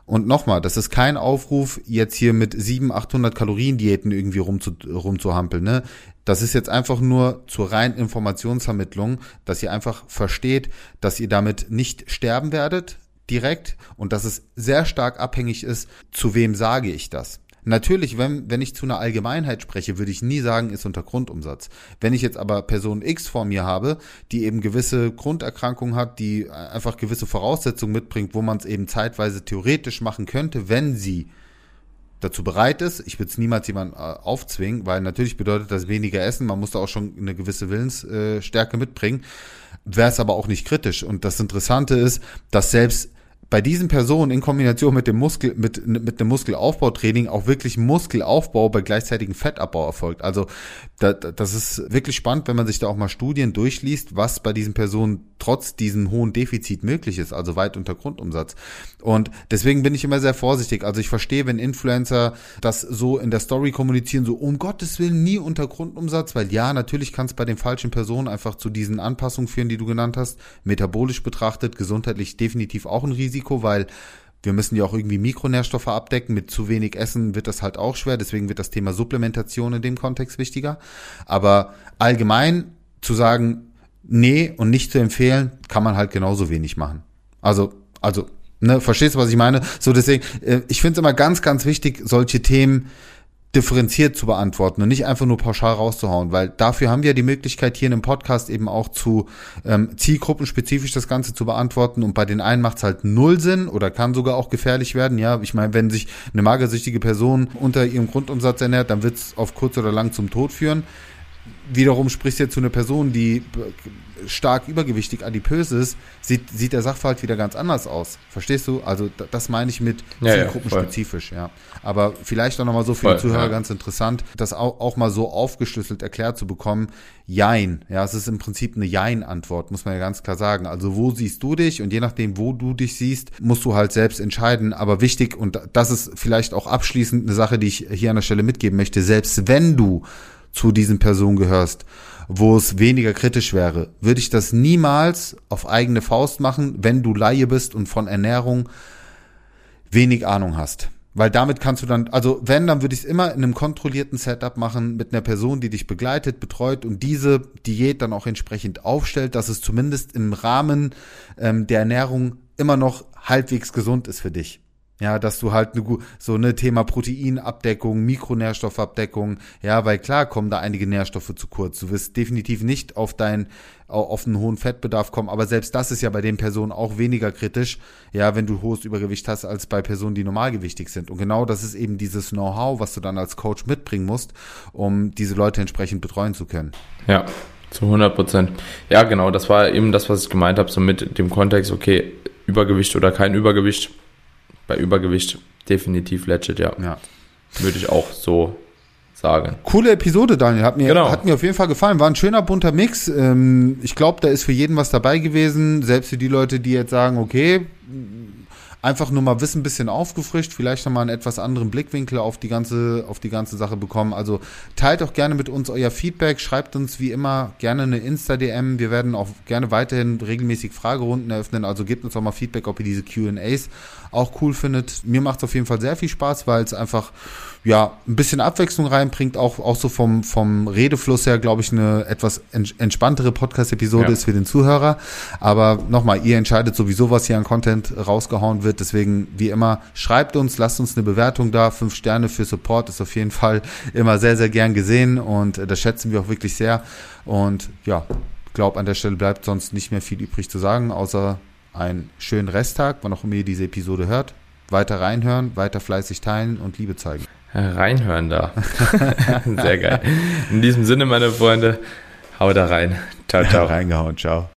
Und 0.06 0.26
nochmal, 0.26 0.60
das 0.60 0.76
ist 0.76 0.90
kein 0.90 1.16
Aufruf, 1.16 1.80
jetzt 1.86 2.14
hier 2.14 2.34
mit 2.34 2.54
700, 2.60 3.04
800 3.04 3.34
Kalorien 3.34 3.78
Diäten 3.78 4.12
irgendwie 4.12 4.38
rumzu, 4.38 4.72
rumzuhampeln. 4.86 5.64
Ne? 5.64 5.82
Das 6.24 6.42
ist 6.42 6.52
jetzt 6.52 6.68
einfach 6.68 7.00
nur 7.00 7.44
zur 7.46 7.72
reinen 7.72 7.96
Informationsvermittlung, 7.96 9.18
dass 9.44 9.62
ihr 9.62 9.72
einfach 9.72 10.04
versteht, 10.08 10.68
dass 11.00 11.20
ihr 11.20 11.28
damit 11.28 11.70
nicht 11.70 12.10
sterben 12.10 12.52
werdet 12.52 12.98
direkt 13.30 13.76
und 13.96 14.12
dass 14.12 14.24
es 14.24 14.42
sehr 14.56 14.84
stark 14.84 15.18
abhängig 15.18 15.64
ist, 15.64 15.88
zu 16.12 16.34
wem 16.34 16.54
sage 16.54 16.90
ich 16.90 17.08
das. 17.08 17.40
Natürlich, 17.64 18.18
wenn, 18.18 18.50
wenn 18.50 18.60
ich 18.60 18.74
zu 18.74 18.86
einer 18.86 18.98
Allgemeinheit 18.98 19.62
spreche, 19.62 19.98
würde 19.98 20.10
ich 20.10 20.22
nie 20.22 20.40
sagen, 20.40 20.70
ist 20.70 20.84
unter 20.84 21.02
Grundumsatz. 21.02 21.70
Wenn 22.00 22.12
ich 22.12 22.22
jetzt 22.22 22.36
aber 22.36 22.62
Person 22.62 23.02
X 23.02 23.26
vor 23.26 23.44
mir 23.44 23.64
habe, 23.64 23.98
die 24.32 24.44
eben 24.44 24.60
gewisse 24.60 25.10
Grunderkrankungen 25.10 25.96
hat, 25.96 26.18
die 26.18 26.50
einfach 26.50 26.96
gewisse 26.96 27.26
Voraussetzungen 27.26 27.92
mitbringt, 27.92 28.34
wo 28.34 28.42
man 28.42 28.58
es 28.58 28.64
eben 28.66 28.86
zeitweise 28.86 29.44
theoretisch 29.44 30.00
machen 30.00 30.26
könnte, 30.26 30.68
wenn 30.68 30.94
sie 30.94 31.28
dazu 32.20 32.42
bereit 32.42 32.82
ist. 32.82 33.00
Ich 33.06 33.18
würde 33.18 33.30
es 33.30 33.38
niemals 33.38 33.66
jemand 33.66 33.94
äh, 33.94 33.96
aufzwingen, 33.98 34.86
weil 34.86 35.00
natürlich 35.00 35.36
bedeutet 35.36 35.70
das 35.70 35.88
weniger 35.88 36.22
Essen. 36.22 36.46
Man 36.46 36.60
muss 36.60 36.72
da 36.72 36.80
auch 36.80 36.88
schon 36.88 37.14
eine 37.18 37.34
gewisse 37.34 37.70
Willensstärke 37.70 38.76
mitbringen. 38.76 39.24
Wäre 39.84 40.08
es 40.08 40.20
aber 40.20 40.34
auch 40.34 40.48
nicht 40.48 40.66
kritisch. 40.66 41.02
Und 41.02 41.24
das 41.24 41.40
Interessante 41.40 41.94
ist, 41.94 42.22
dass 42.50 42.70
selbst 42.70 43.10
bei 43.50 43.60
diesen 43.60 43.88
Personen 43.88 44.30
in 44.30 44.40
Kombination 44.40 44.94
mit 44.94 45.06
dem 45.06 45.16
Muskel, 45.16 45.54
mit, 45.56 45.86
mit 45.86 46.20
einem 46.20 46.28
Muskelaufbautraining 46.28 47.28
auch 47.28 47.46
wirklich 47.46 47.76
Muskelaufbau 47.76 48.68
bei 48.68 48.80
gleichzeitigem 48.80 49.34
Fettabbau 49.34 49.86
erfolgt. 49.86 50.22
Also 50.22 50.46
da, 50.98 51.12
das 51.12 51.54
ist 51.54 51.92
wirklich 51.92 52.16
spannend, 52.16 52.48
wenn 52.48 52.56
man 52.56 52.66
sich 52.66 52.78
da 52.78 52.86
auch 52.86 52.96
mal 52.96 53.08
Studien 53.08 53.52
durchliest, 53.52 54.16
was 54.16 54.40
bei 54.40 54.52
diesen 54.52 54.74
Personen 54.74 55.28
trotz 55.38 55.76
diesem 55.76 56.10
hohen 56.10 56.32
Defizit 56.32 56.82
möglich 56.84 57.18
ist, 57.18 57.32
also 57.32 57.54
weit 57.54 57.76
unter 57.76 57.94
Grundumsatz. 57.94 58.54
Und 59.02 59.30
deswegen 59.50 59.82
bin 59.82 59.94
ich 59.94 60.04
immer 60.04 60.20
sehr 60.20 60.34
vorsichtig. 60.34 60.84
Also 60.84 61.00
ich 61.00 61.08
verstehe, 61.08 61.46
wenn 61.46 61.58
Influencer 61.58 62.34
das 62.60 62.80
so 62.80 63.18
in 63.18 63.30
der 63.30 63.40
Story 63.40 63.70
kommunizieren, 63.70 64.24
so 64.24 64.34
um 64.34 64.58
Gottes 64.58 64.98
Willen 64.98 65.22
nie 65.22 65.38
unter 65.38 65.66
Grundumsatz, 65.66 66.34
weil 66.34 66.50
ja, 66.52 66.72
natürlich 66.72 67.12
kann 67.12 67.26
es 67.26 67.34
bei 67.34 67.44
den 67.44 67.58
falschen 67.58 67.90
Personen 67.90 68.28
einfach 68.28 68.54
zu 68.54 68.70
diesen 68.70 69.00
Anpassungen 69.00 69.48
führen, 69.48 69.68
die 69.68 69.76
du 69.76 69.84
genannt 69.84 70.16
hast. 70.16 70.38
Metabolisch 70.64 71.22
betrachtet, 71.22 71.76
gesundheitlich 71.76 72.36
definitiv 72.36 72.86
auch 72.86 73.04
ein 73.04 73.12
Risiko, 73.12 73.33
weil 73.42 73.86
wir 74.42 74.52
müssen 74.52 74.76
ja 74.76 74.84
auch 74.84 74.94
irgendwie 74.94 75.18
Mikronährstoffe 75.18 75.88
abdecken. 75.88 76.34
Mit 76.34 76.50
zu 76.50 76.68
wenig 76.68 76.96
Essen 76.96 77.34
wird 77.34 77.46
das 77.46 77.62
halt 77.62 77.78
auch 77.78 77.96
schwer. 77.96 78.16
Deswegen 78.16 78.48
wird 78.48 78.58
das 78.58 78.70
Thema 78.70 78.92
Supplementation 78.92 79.72
in 79.72 79.82
dem 79.82 79.96
Kontext 79.96 80.38
wichtiger. 80.38 80.78
Aber 81.26 81.74
allgemein 81.98 82.72
zu 83.00 83.14
sagen, 83.14 83.72
nee 84.02 84.52
und 84.56 84.70
nicht 84.70 84.92
zu 84.92 84.98
empfehlen, 84.98 85.52
kann 85.68 85.82
man 85.82 85.96
halt 85.96 86.10
genauso 86.10 86.50
wenig 86.50 86.76
machen. 86.76 87.02
Also, 87.40 87.72
also, 88.00 88.28
ne, 88.60 88.80
verstehst 88.80 89.14
du, 89.14 89.18
was 89.18 89.30
ich 89.30 89.36
meine? 89.36 89.60
So 89.80 89.92
deswegen, 89.92 90.22
äh, 90.42 90.60
ich 90.68 90.80
finde 90.80 90.92
es 90.92 90.98
immer 90.98 91.14
ganz, 91.14 91.42
ganz 91.42 91.64
wichtig, 91.64 92.02
solche 92.04 92.42
Themen 92.42 92.90
differenziert 93.54 94.16
zu 94.16 94.26
beantworten 94.26 94.82
und 94.82 94.88
nicht 94.88 95.06
einfach 95.06 95.26
nur 95.26 95.36
pauschal 95.36 95.74
rauszuhauen, 95.74 96.32
weil 96.32 96.48
dafür 96.48 96.90
haben 96.90 97.02
wir 97.02 97.14
die 97.14 97.22
Möglichkeit, 97.22 97.76
hier 97.76 97.86
in 97.86 97.92
einem 97.92 98.02
Podcast 98.02 98.50
eben 98.50 98.68
auch 98.68 98.88
zu 98.88 99.28
ähm, 99.64 99.96
zielgruppenspezifisch 99.96 100.92
das 100.92 101.08
Ganze 101.08 101.34
zu 101.34 101.44
beantworten 101.44 102.02
und 102.02 102.14
bei 102.14 102.24
den 102.24 102.40
einen 102.40 102.62
macht 102.62 102.78
es 102.78 102.82
halt 102.82 103.04
null 103.04 103.40
Sinn 103.40 103.68
oder 103.68 103.90
kann 103.90 104.14
sogar 104.14 104.36
auch 104.36 104.50
gefährlich 104.50 104.94
werden. 104.94 105.18
Ja, 105.18 105.40
ich 105.40 105.54
meine, 105.54 105.74
wenn 105.74 105.90
sich 105.90 106.08
eine 106.32 106.42
magersüchtige 106.42 107.00
Person 107.00 107.48
unter 107.54 107.86
ihrem 107.86 108.10
Grundumsatz 108.10 108.60
ernährt, 108.60 108.90
dann 108.90 109.02
wird 109.02 109.16
es 109.16 109.36
auf 109.36 109.54
kurz 109.54 109.78
oder 109.78 109.92
lang 109.92 110.12
zum 110.12 110.30
Tod 110.30 110.52
führen 110.52 110.84
wiederum 111.72 112.08
sprichst 112.08 112.38
du 112.38 112.44
jetzt 112.44 112.54
zu 112.54 112.60
einer 112.60 112.70
Person, 112.70 113.12
die 113.12 113.42
stark 114.26 114.68
übergewichtig 114.68 115.24
adipös 115.24 115.72
ist, 115.72 115.96
sieht, 116.20 116.50
sieht 116.50 116.72
der 116.72 116.82
Sachverhalt 116.82 117.22
wieder 117.22 117.36
ganz 117.36 117.56
anders 117.56 117.86
aus. 117.86 118.18
Verstehst 118.30 118.66
du? 118.68 118.82
Also 118.82 119.10
das 119.30 119.48
meine 119.48 119.70
ich 119.70 119.80
mit 119.80 120.02
Ja, 120.20 120.28
ja, 120.28 120.34
zielgruppenspezifisch, 120.34 121.32
ja. 121.32 121.50
Aber 121.82 122.14
vielleicht 122.22 122.60
auch 122.60 122.64
nochmal 122.64 122.84
so 122.84 122.94
für 122.94 123.02
Voll, 123.02 123.14
die 123.14 123.22
Zuhörer 123.22 123.44
ja. 123.44 123.48
ganz 123.48 123.70
interessant, 123.70 124.24
das 124.36 124.52
auch, 124.52 124.80
auch 124.80 124.96
mal 124.96 125.10
so 125.10 125.30
aufgeschlüsselt 125.30 126.02
erklärt 126.02 126.38
zu 126.38 126.46
bekommen. 126.46 126.88
Jein, 127.26 127.84
ja, 127.88 128.04
es 128.04 128.14
ist 128.14 128.28
im 128.28 128.38
Prinzip 128.38 128.76
eine 128.76 128.84
Jein-Antwort, 128.84 129.70
muss 129.70 129.84
man 129.84 129.94
ja 129.94 130.00
ganz 130.00 130.22
klar 130.22 130.36
sagen. 130.36 130.66
Also 130.66 130.94
wo 130.94 131.10
siehst 131.10 131.42
du 131.42 131.54
dich 131.54 131.80
und 131.80 131.92
je 131.92 132.00
nachdem, 132.00 132.36
wo 132.36 132.52
du 132.52 132.74
dich 132.74 132.96
siehst, 132.96 133.30
musst 133.40 133.64
du 133.64 133.74
halt 133.74 133.92
selbst 133.92 134.20
entscheiden. 134.20 134.72
Aber 134.72 135.00
wichtig, 135.00 135.36
und 135.36 135.58
das 135.72 135.90
ist 135.90 136.12
vielleicht 136.16 136.52
auch 136.52 136.66
abschließend 136.66 137.26
eine 137.26 137.34
Sache, 137.34 137.58
die 137.58 137.66
ich 137.66 137.86
hier 137.90 138.10
an 138.10 138.16
der 138.16 138.22
Stelle 138.22 138.42
mitgeben 138.42 138.76
möchte, 138.76 139.02
selbst 139.02 139.48
wenn 139.48 139.76
du 139.76 140.02
zu 140.54 140.72
diesen 140.72 140.98
Personen 140.98 141.36
gehörst, 141.36 141.84
wo 142.28 142.56
es 142.56 142.78
weniger 142.78 143.12
kritisch 143.12 143.52
wäre, 143.52 143.90
würde 144.00 144.20
ich 144.20 144.30
das 144.30 144.52
niemals 144.52 145.36
auf 145.48 145.68
eigene 145.68 146.00
Faust 146.00 146.40
machen, 146.40 146.76
wenn 146.78 147.02
du 147.02 147.12
Laie 147.14 147.46
bist 147.46 147.74
und 147.74 147.86
von 147.86 148.08
Ernährung 148.08 148.68
wenig 149.90 150.26
Ahnung 150.26 150.56
hast. 150.56 150.88
Weil 151.16 151.30
damit 151.30 151.60
kannst 151.60 151.82
du 151.82 151.86
dann, 151.86 152.08
also 152.08 152.40
wenn, 152.44 152.66
dann 152.66 152.82
würde 152.82 152.94
ich 152.94 153.02
es 153.02 153.06
immer 153.06 153.32
in 153.32 153.44
einem 153.44 153.54
kontrollierten 153.54 154.18
Setup 154.18 154.56
machen 154.56 154.96
mit 154.96 155.12
einer 155.12 155.22
Person, 155.22 155.60
die 155.60 155.70
dich 155.70 155.86
begleitet, 155.86 156.40
betreut 156.40 156.84
und 156.84 157.04
diese 157.04 157.40
Diät 157.66 158.02
dann 158.02 158.12
auch 158.12 158.26
entsprechend 158.26 158.84
aufstellt, 158.84 159.36
dass 159.36 159.48
es 159.48 159.60
zumindest 159.60 160.12
im 160.16 160.32
Rahmen 160.32 160.90
ähm, 161.38 161.68
der 161.68 161.80
Ernährung 161.80 162.38
immer 162.56 162.76
noch 162.76 163.04
halbwegs 163.16 163.72
gesund 163.72 164.08
ist 164.08 164.20
für 164.20 164.32
dich. 164.32 164.63
Ja, 165.00 165.18
dass 165.18 165.40
du 165.40 165.52
halt 165.52 165.74
eine, 165.74 165.84
so 166.20 166.34
eine 166.34 166.54
Thema 166.54 166.84
Proteinabdeckung, 166.84 168.04
Mikronährstoffabdeckung, 168.04 169.38
ja, 169.60 169.84
weil 169.84 169.98
klar 169.98 170.24
kommen 170.26 170.50
da 170.50 170.58
einige 170.60 170.86
Nährstoffe 170.86 171.34
zu 171.34 171.48
kurz. 171.48 171.80
Du 171.80 171.90
wirst 171.90 172.16
definitiv 172.16 172.62
nicht 172.62 172.96
auf 172.96 173.12
dein, 173.14 173.48
au- 173.88 174.04
auf 174.04 174.24
einen 174.26 174.38
hohen 174.38 174.56
Fettbedarf 174.56 175.10
kommen, 175.10 175.28
aber 175.28 175.46
selbst 175.46 175.74
das 175.74 175.90
ist 175.90 176.00
ja 176.00 176.10
bei 176.10 176.20
den 176.20 176.36
Personen 176.36 176.70
auch 176.70 176.96
weniger 176.96 177.32
kritisch, 177.32 177.78
ja, 178.12 178.36
wenn 178.36 178.46
du 178.46 178.62
hohes 178.62 178.84
Übergewicht 178.84 179.26
hast, 179.26 179.44
als 179.44 179.66
bei 179.66 179.82
Personen, 179.82 180.14
die 180.14 180.22
normalgewichtig 180.22 180.88
sind. 180.88 181.10
Und 181.10 181.18
genau 181.18 181.44
das 181.44 181.64
ist 181.64 181.74
eben 181.74 181.98
dieses 181.98 182.30
Know-how, 182.30 182.78
was 182.78 182.94
du 182.94 183.00
dann 183.00 183.18
als 183.18 183.34
Coach 183.34 183.66
mitbringen 183.66 184.06
musst, 184.06 184.32
um 184.72 185.10
diese 185.10 185.34
Leute 185.34 185.60
entsprechend 185.60 186.02
betreuen 186.02 186.34
zu 186.34 186.46
können. 186.46 186.70
Ja, 187.08 187.26
zu 187.70 187.86
100 187.86 188.14
Prozent. 188.14 188.50
Ja, 188.90 189.02
genau, 189.02 189.32
das 189.32 189.48
war 189.50 189.68
eben 189.70 189.90
das, 189.90 190.08
was 190.08 190.22
ich 190.22 190.30
gemeint 190.30 190.60
habe, 190.60 190.70
so 190.70 190.80
mit 190.80 191.18
dem 191.18 191.30
Kontext, 191.30 191.72
okay, 191.72 192.12
Übergewicht 192.46 192.94
oder 192.94 193.10
kein 193.10 193.34
Übergewicht. 193.34 193.90
Bei 194.66 194.76
Übergewicht 194.76 195.38
definitiv 195.68 196.26
legit, 196.26 196.58
ja. 196.58 196.72
Ja. 196.80 196.98
Würde 197.58 197.78
ich 197.78 197.88
auch 197.88 198.10
so 198.10 198.56
sagen. 199.14 199.56
Coole 199.62 199.92
Episode, 199.92 200.36
Daniel. 200.36 200.64
Hat 200.64 200.76
mir, 200.76 200.88
Genau. 200.88 201.10
hat 201.10 201.24
mir 201.24 201.34
auf 201.34 201.42
jeden 201.42 201.54
Fall 201.54 201.68
gefallen. 201.68 202.00
War 202.00 202.08
ein 202.08 202.16
schöner 202.16 202.42
bunter 202.42 202.72
Mix. 202.72 203.08
Ähm, 203.08 203.78
ich 203.82 203.94
glaube, 203.94 204.20
da 204.20 204.28
ist 204.28 204.44
für 204.44 204.52
jeden 204.52 204.76
was 204.76 204.90
dabei 204.90 205.18
gewesen. 205.18 205.82
Selbst 205.82 206.10
für 206.10 206.18
die 206.18 206.28
Leute, 206.28 206.60
die 206.60 206.72
jetzt 206.72 206.90
sagen, 206.90 207.18
okay, 207.18 207.66
einfach 208.82 209.10
nur 209.10 209.22
mal 209.22 209.40
Wissen 209.40 209.60
ein 209.60 209.62
bisschen 209.62 209.88
aufgefrischt, 209.88 210.52
vielleicht 210.52 210.84
nochmal 210.84 211.02
einen 211.02 211.10
etwas 211.10 211.38
anderen 211.38 211.70
Blickwinkel 211.70 212.18
auf 212.18 212.36
die 212.36 212.48
ganze, 212.48 213.06
auf 213.08 213.18
die 213.18 213.30
ganze 213.30 213.56
Sache 213.56 213.78
bekommen. 213.78 214.12
Also 214.12 214.40
teilt 214.76 215.02
auch 215.02 215.14
gerne 215.14 215.34
mit 215.34 215.48
uns 215.48 215.70
euer 215.70 215.90
Feedback, 215.90 216.38
schreibt 216.38 216.76
uns 216.76 217.00
wie 217.00 217.10
immer 217.10 217.52
gerne 217.58 217.84
eine 217.84 217.96
Insta-DM. 217.96 218.78
Wir 218.78 218.90
werden 218.90 219.14
auch 219.14 219.28
gerne 219.46 219.70
weiterhin 219.70 220.20
regelmäßig 220.20 220.72
Fragerunden 220.72 221.30
eröffnen. 221.30 221.64
Also 221.64 221.86
gebt 221.86 222.04
uns 222.04 222.14
auch 222.14 222.20
mal 222.20 222.32
Feedback, 222.32 222.68
ob 222.68 222.78
ihr 222.80 222.84
diese 222.84 223.02
QAs 223.02 223.70
auch 224.14 224.40
cool 224.40 224.54
findet. 224.54 225.02
Mir 225.04 225.20
macht 225.20 225.38
es 225.38 225.44
auf 225.44 225.54
jeden 225.54 225.66
Fall 225.66 225.80
sehr 225.80 225.96
viel 225.96 226.08
Spaß, 226.08 226.46
weil 226.46 226.64
es 226.64 226.72
einfach 226.74 227.12
ja, 227.66 227.92
ein 228.06 228.14
bisschen 228.14 228.42
Abwechslung 228.42 228.86
reinbringt, 228.86 229.38
auch, 229.38 229.58
auch 229.58 229.76
so 229.76 229.88
vom, 229.88 230.22
vom 230.22 230.68
Redefluss 230.68 231.24
her, 231.24 231.38
glaube 231.38 231.62
ich, 231.62 231.72
eine 231.72 232.04
etwas 232.06 232.42
ents- 232.52 232.74
entspanntere 232.76 233.32
Podcast-Episode 233.32 234.04
Ja. 234.08 234.12
ist 234.12 234.24
für 234.24 234.34
den 234.34 234.44
Zuhörer. 234.44 234.98
Aber 235.40 235.78
nochmal, 235.88 236.26
ihr 236.26 236.36
entscheidet 236.36 236.76
sowieso, 236.76 237.10
was 237.10 237.26
hier 237.26 237.38
an 237.38 237.44
Content 237.44 237.94
rausgehauen 237.96 238.64
wird. 238.64 238.80
Deswegen, 238.80 239.28
wie 239.38 239.48
immer, 239.48 239.80
schreibt 239.94 240.36
uns, 240.36 240.58
lasst 240.58 240.78
uns 240.78 240.94
eine 240.94 241.04
Bewertung 241.04 241.52
da. 241.52 241.70
Fünf 241.70 241.94
Sterne 241.94 242.28
für 242.28 242.44
Support 242.44 242.90
ist 242.90 243.00
auf 243.00 243.14
jeden 243.16 243.30
Fall 243.30 243.62
immer 243.94 244.18
sehr, 244.18 244.36
sehr 244.36 244.50
gern 244.50 244.74
gesehen 244.74 245.18
und 245.18 245.56
äh, 245.56 245.66
das 245.66 245.80
schätzen 245.80 246.12
wir 246.12 246.20
auch 246.20 246.28
wirklich 246.28 246.54
sehr. 246.56 246.82
Und 247.24 247.70
ja, 247.86 248.04
glaube, 248.52 248.78
an 248.78 248.84
der 248.84 248.94
Stelle 248.94 249.16
bleibt 249.16 249.46
sonst 249.46 249.72
nicht 249.72 249.90
mehr 249.90 250.02
viel 250.02 250.20
übrig 250.20 250.50
zu 250.50 250.58
sagen, 250.58 250.92
außer 250.92 251.38
einen 251.74 252.10
schönen 252.18 252.48
Resttag, 252.48 252.98
wann 253.02 253.12
auch 253.12 253.24
immer 253.24 253.34
ihr 253.34 253.44
diese 253.44 253.64
Episode 253.64 254.06
hört. 254.06 254.34
Weiter 254.70 255.00
reinhören, 255.00 255.56
weiter 255.56 255.80
fleißig 255.80 256.20
teilen 256.20 256.56
und 256.56 256.78
Liebe 256.78 256.96
zeigen. 256.96 257.24
Reinhören 257.54 258.30
da. 258.30 258.52
Sehr 259.44 259.78
geil. 259.78 260.00
In 260.50 260.62
diesem 260.62 260.84
Sinne, 260.84 261.06
meine 261.06 261.30
Freunde, 261.30 261.78
hau 262.40 262.52
da 262.52 262.66
rein. 262.66 262.98
Ciao, 263.28 263.44
ciao. 263.44 263.66
Reingehauen, 263.68 264.16
ciao. 264.16 264.48